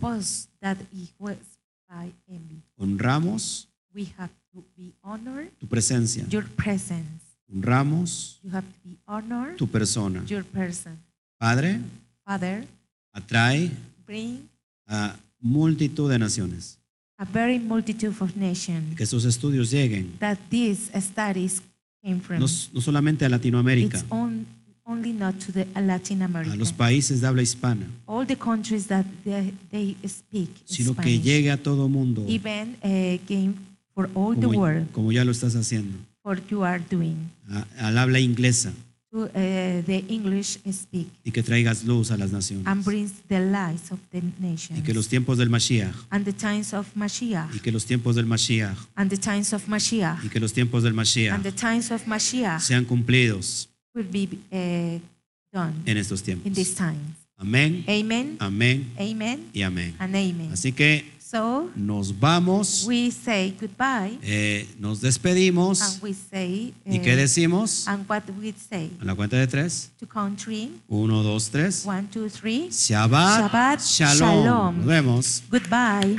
[2.77, 7.23] Honramos We have to be honored tu presencia, your presence.
[7.51, 10.23] honramos You have to be honored tu persona.
[10.25, 10.99] your person.
[11.37, 11.79] Padre,
[12.23, 12.67] Father,
[13.11, 13.71] atrae
[14.05, 14.47] bring
[14.87, 16.77] a multitud de naciones.
[17.19, 21.61] A very multitude of nations Que estos estudios lleguen that these studies
[22.03, 22.39] came from.
[22.39, 24.45] no, no solamente a Latinoamérica, It's on,
[24.85, 26.53] only not to the Latin America.
[26.53, 31.01] a los países de habla hispana, All the countries that they, they speak sino que
[31.03, 31.23] Spanish.
[31.23, 33.53] llegue a todo mundo Even uh, came
[33.93, 35.97] for all the world, como ya lo estás haciendo.
[36.23, 37.17] what you are doing.
[37.49, 38.71] a- al habla inglesa
[39.11, 42.67] To uh, the English speak y que traigas luz a las naciones.
[42.67, 44.77] and brings the lights of the nations.
[44.77, 47.49] Y que los tiempos del Mashiach, and the times of Mashiach.
[47.55, 50.23] y que los tiempos del Mashiach, And the times of Mashiach.
[50.23, 54.99] y que los tiempos del And the times of Mashiach sean cumplidos will be uh,
[55.51, 57.17] done en estos in these times.
[57.35, 58.35] Amén, Amen.
[58.39, 59.49] amén Amen.
[59.53, 59.95] y amén.
[59.97, 60.51] And amen.
[60.51, 65.79] Así que So nos vamos, we say goodbye eh, nos despedimos.
[65.79, 67.87] and we say ¿Y uh, qué decimos?
[67.87, 69.91] and what we say A la cuenta de tres.
[69.99, 71.85] to country Uno, dos, tres.
[71.85, 74.17] one two three Shabbat, Shabbat shalom.
[74.43, 74.77] shalom.
[74.77, 75.43] Nos vemos.
[75.51, 76.17] goodbye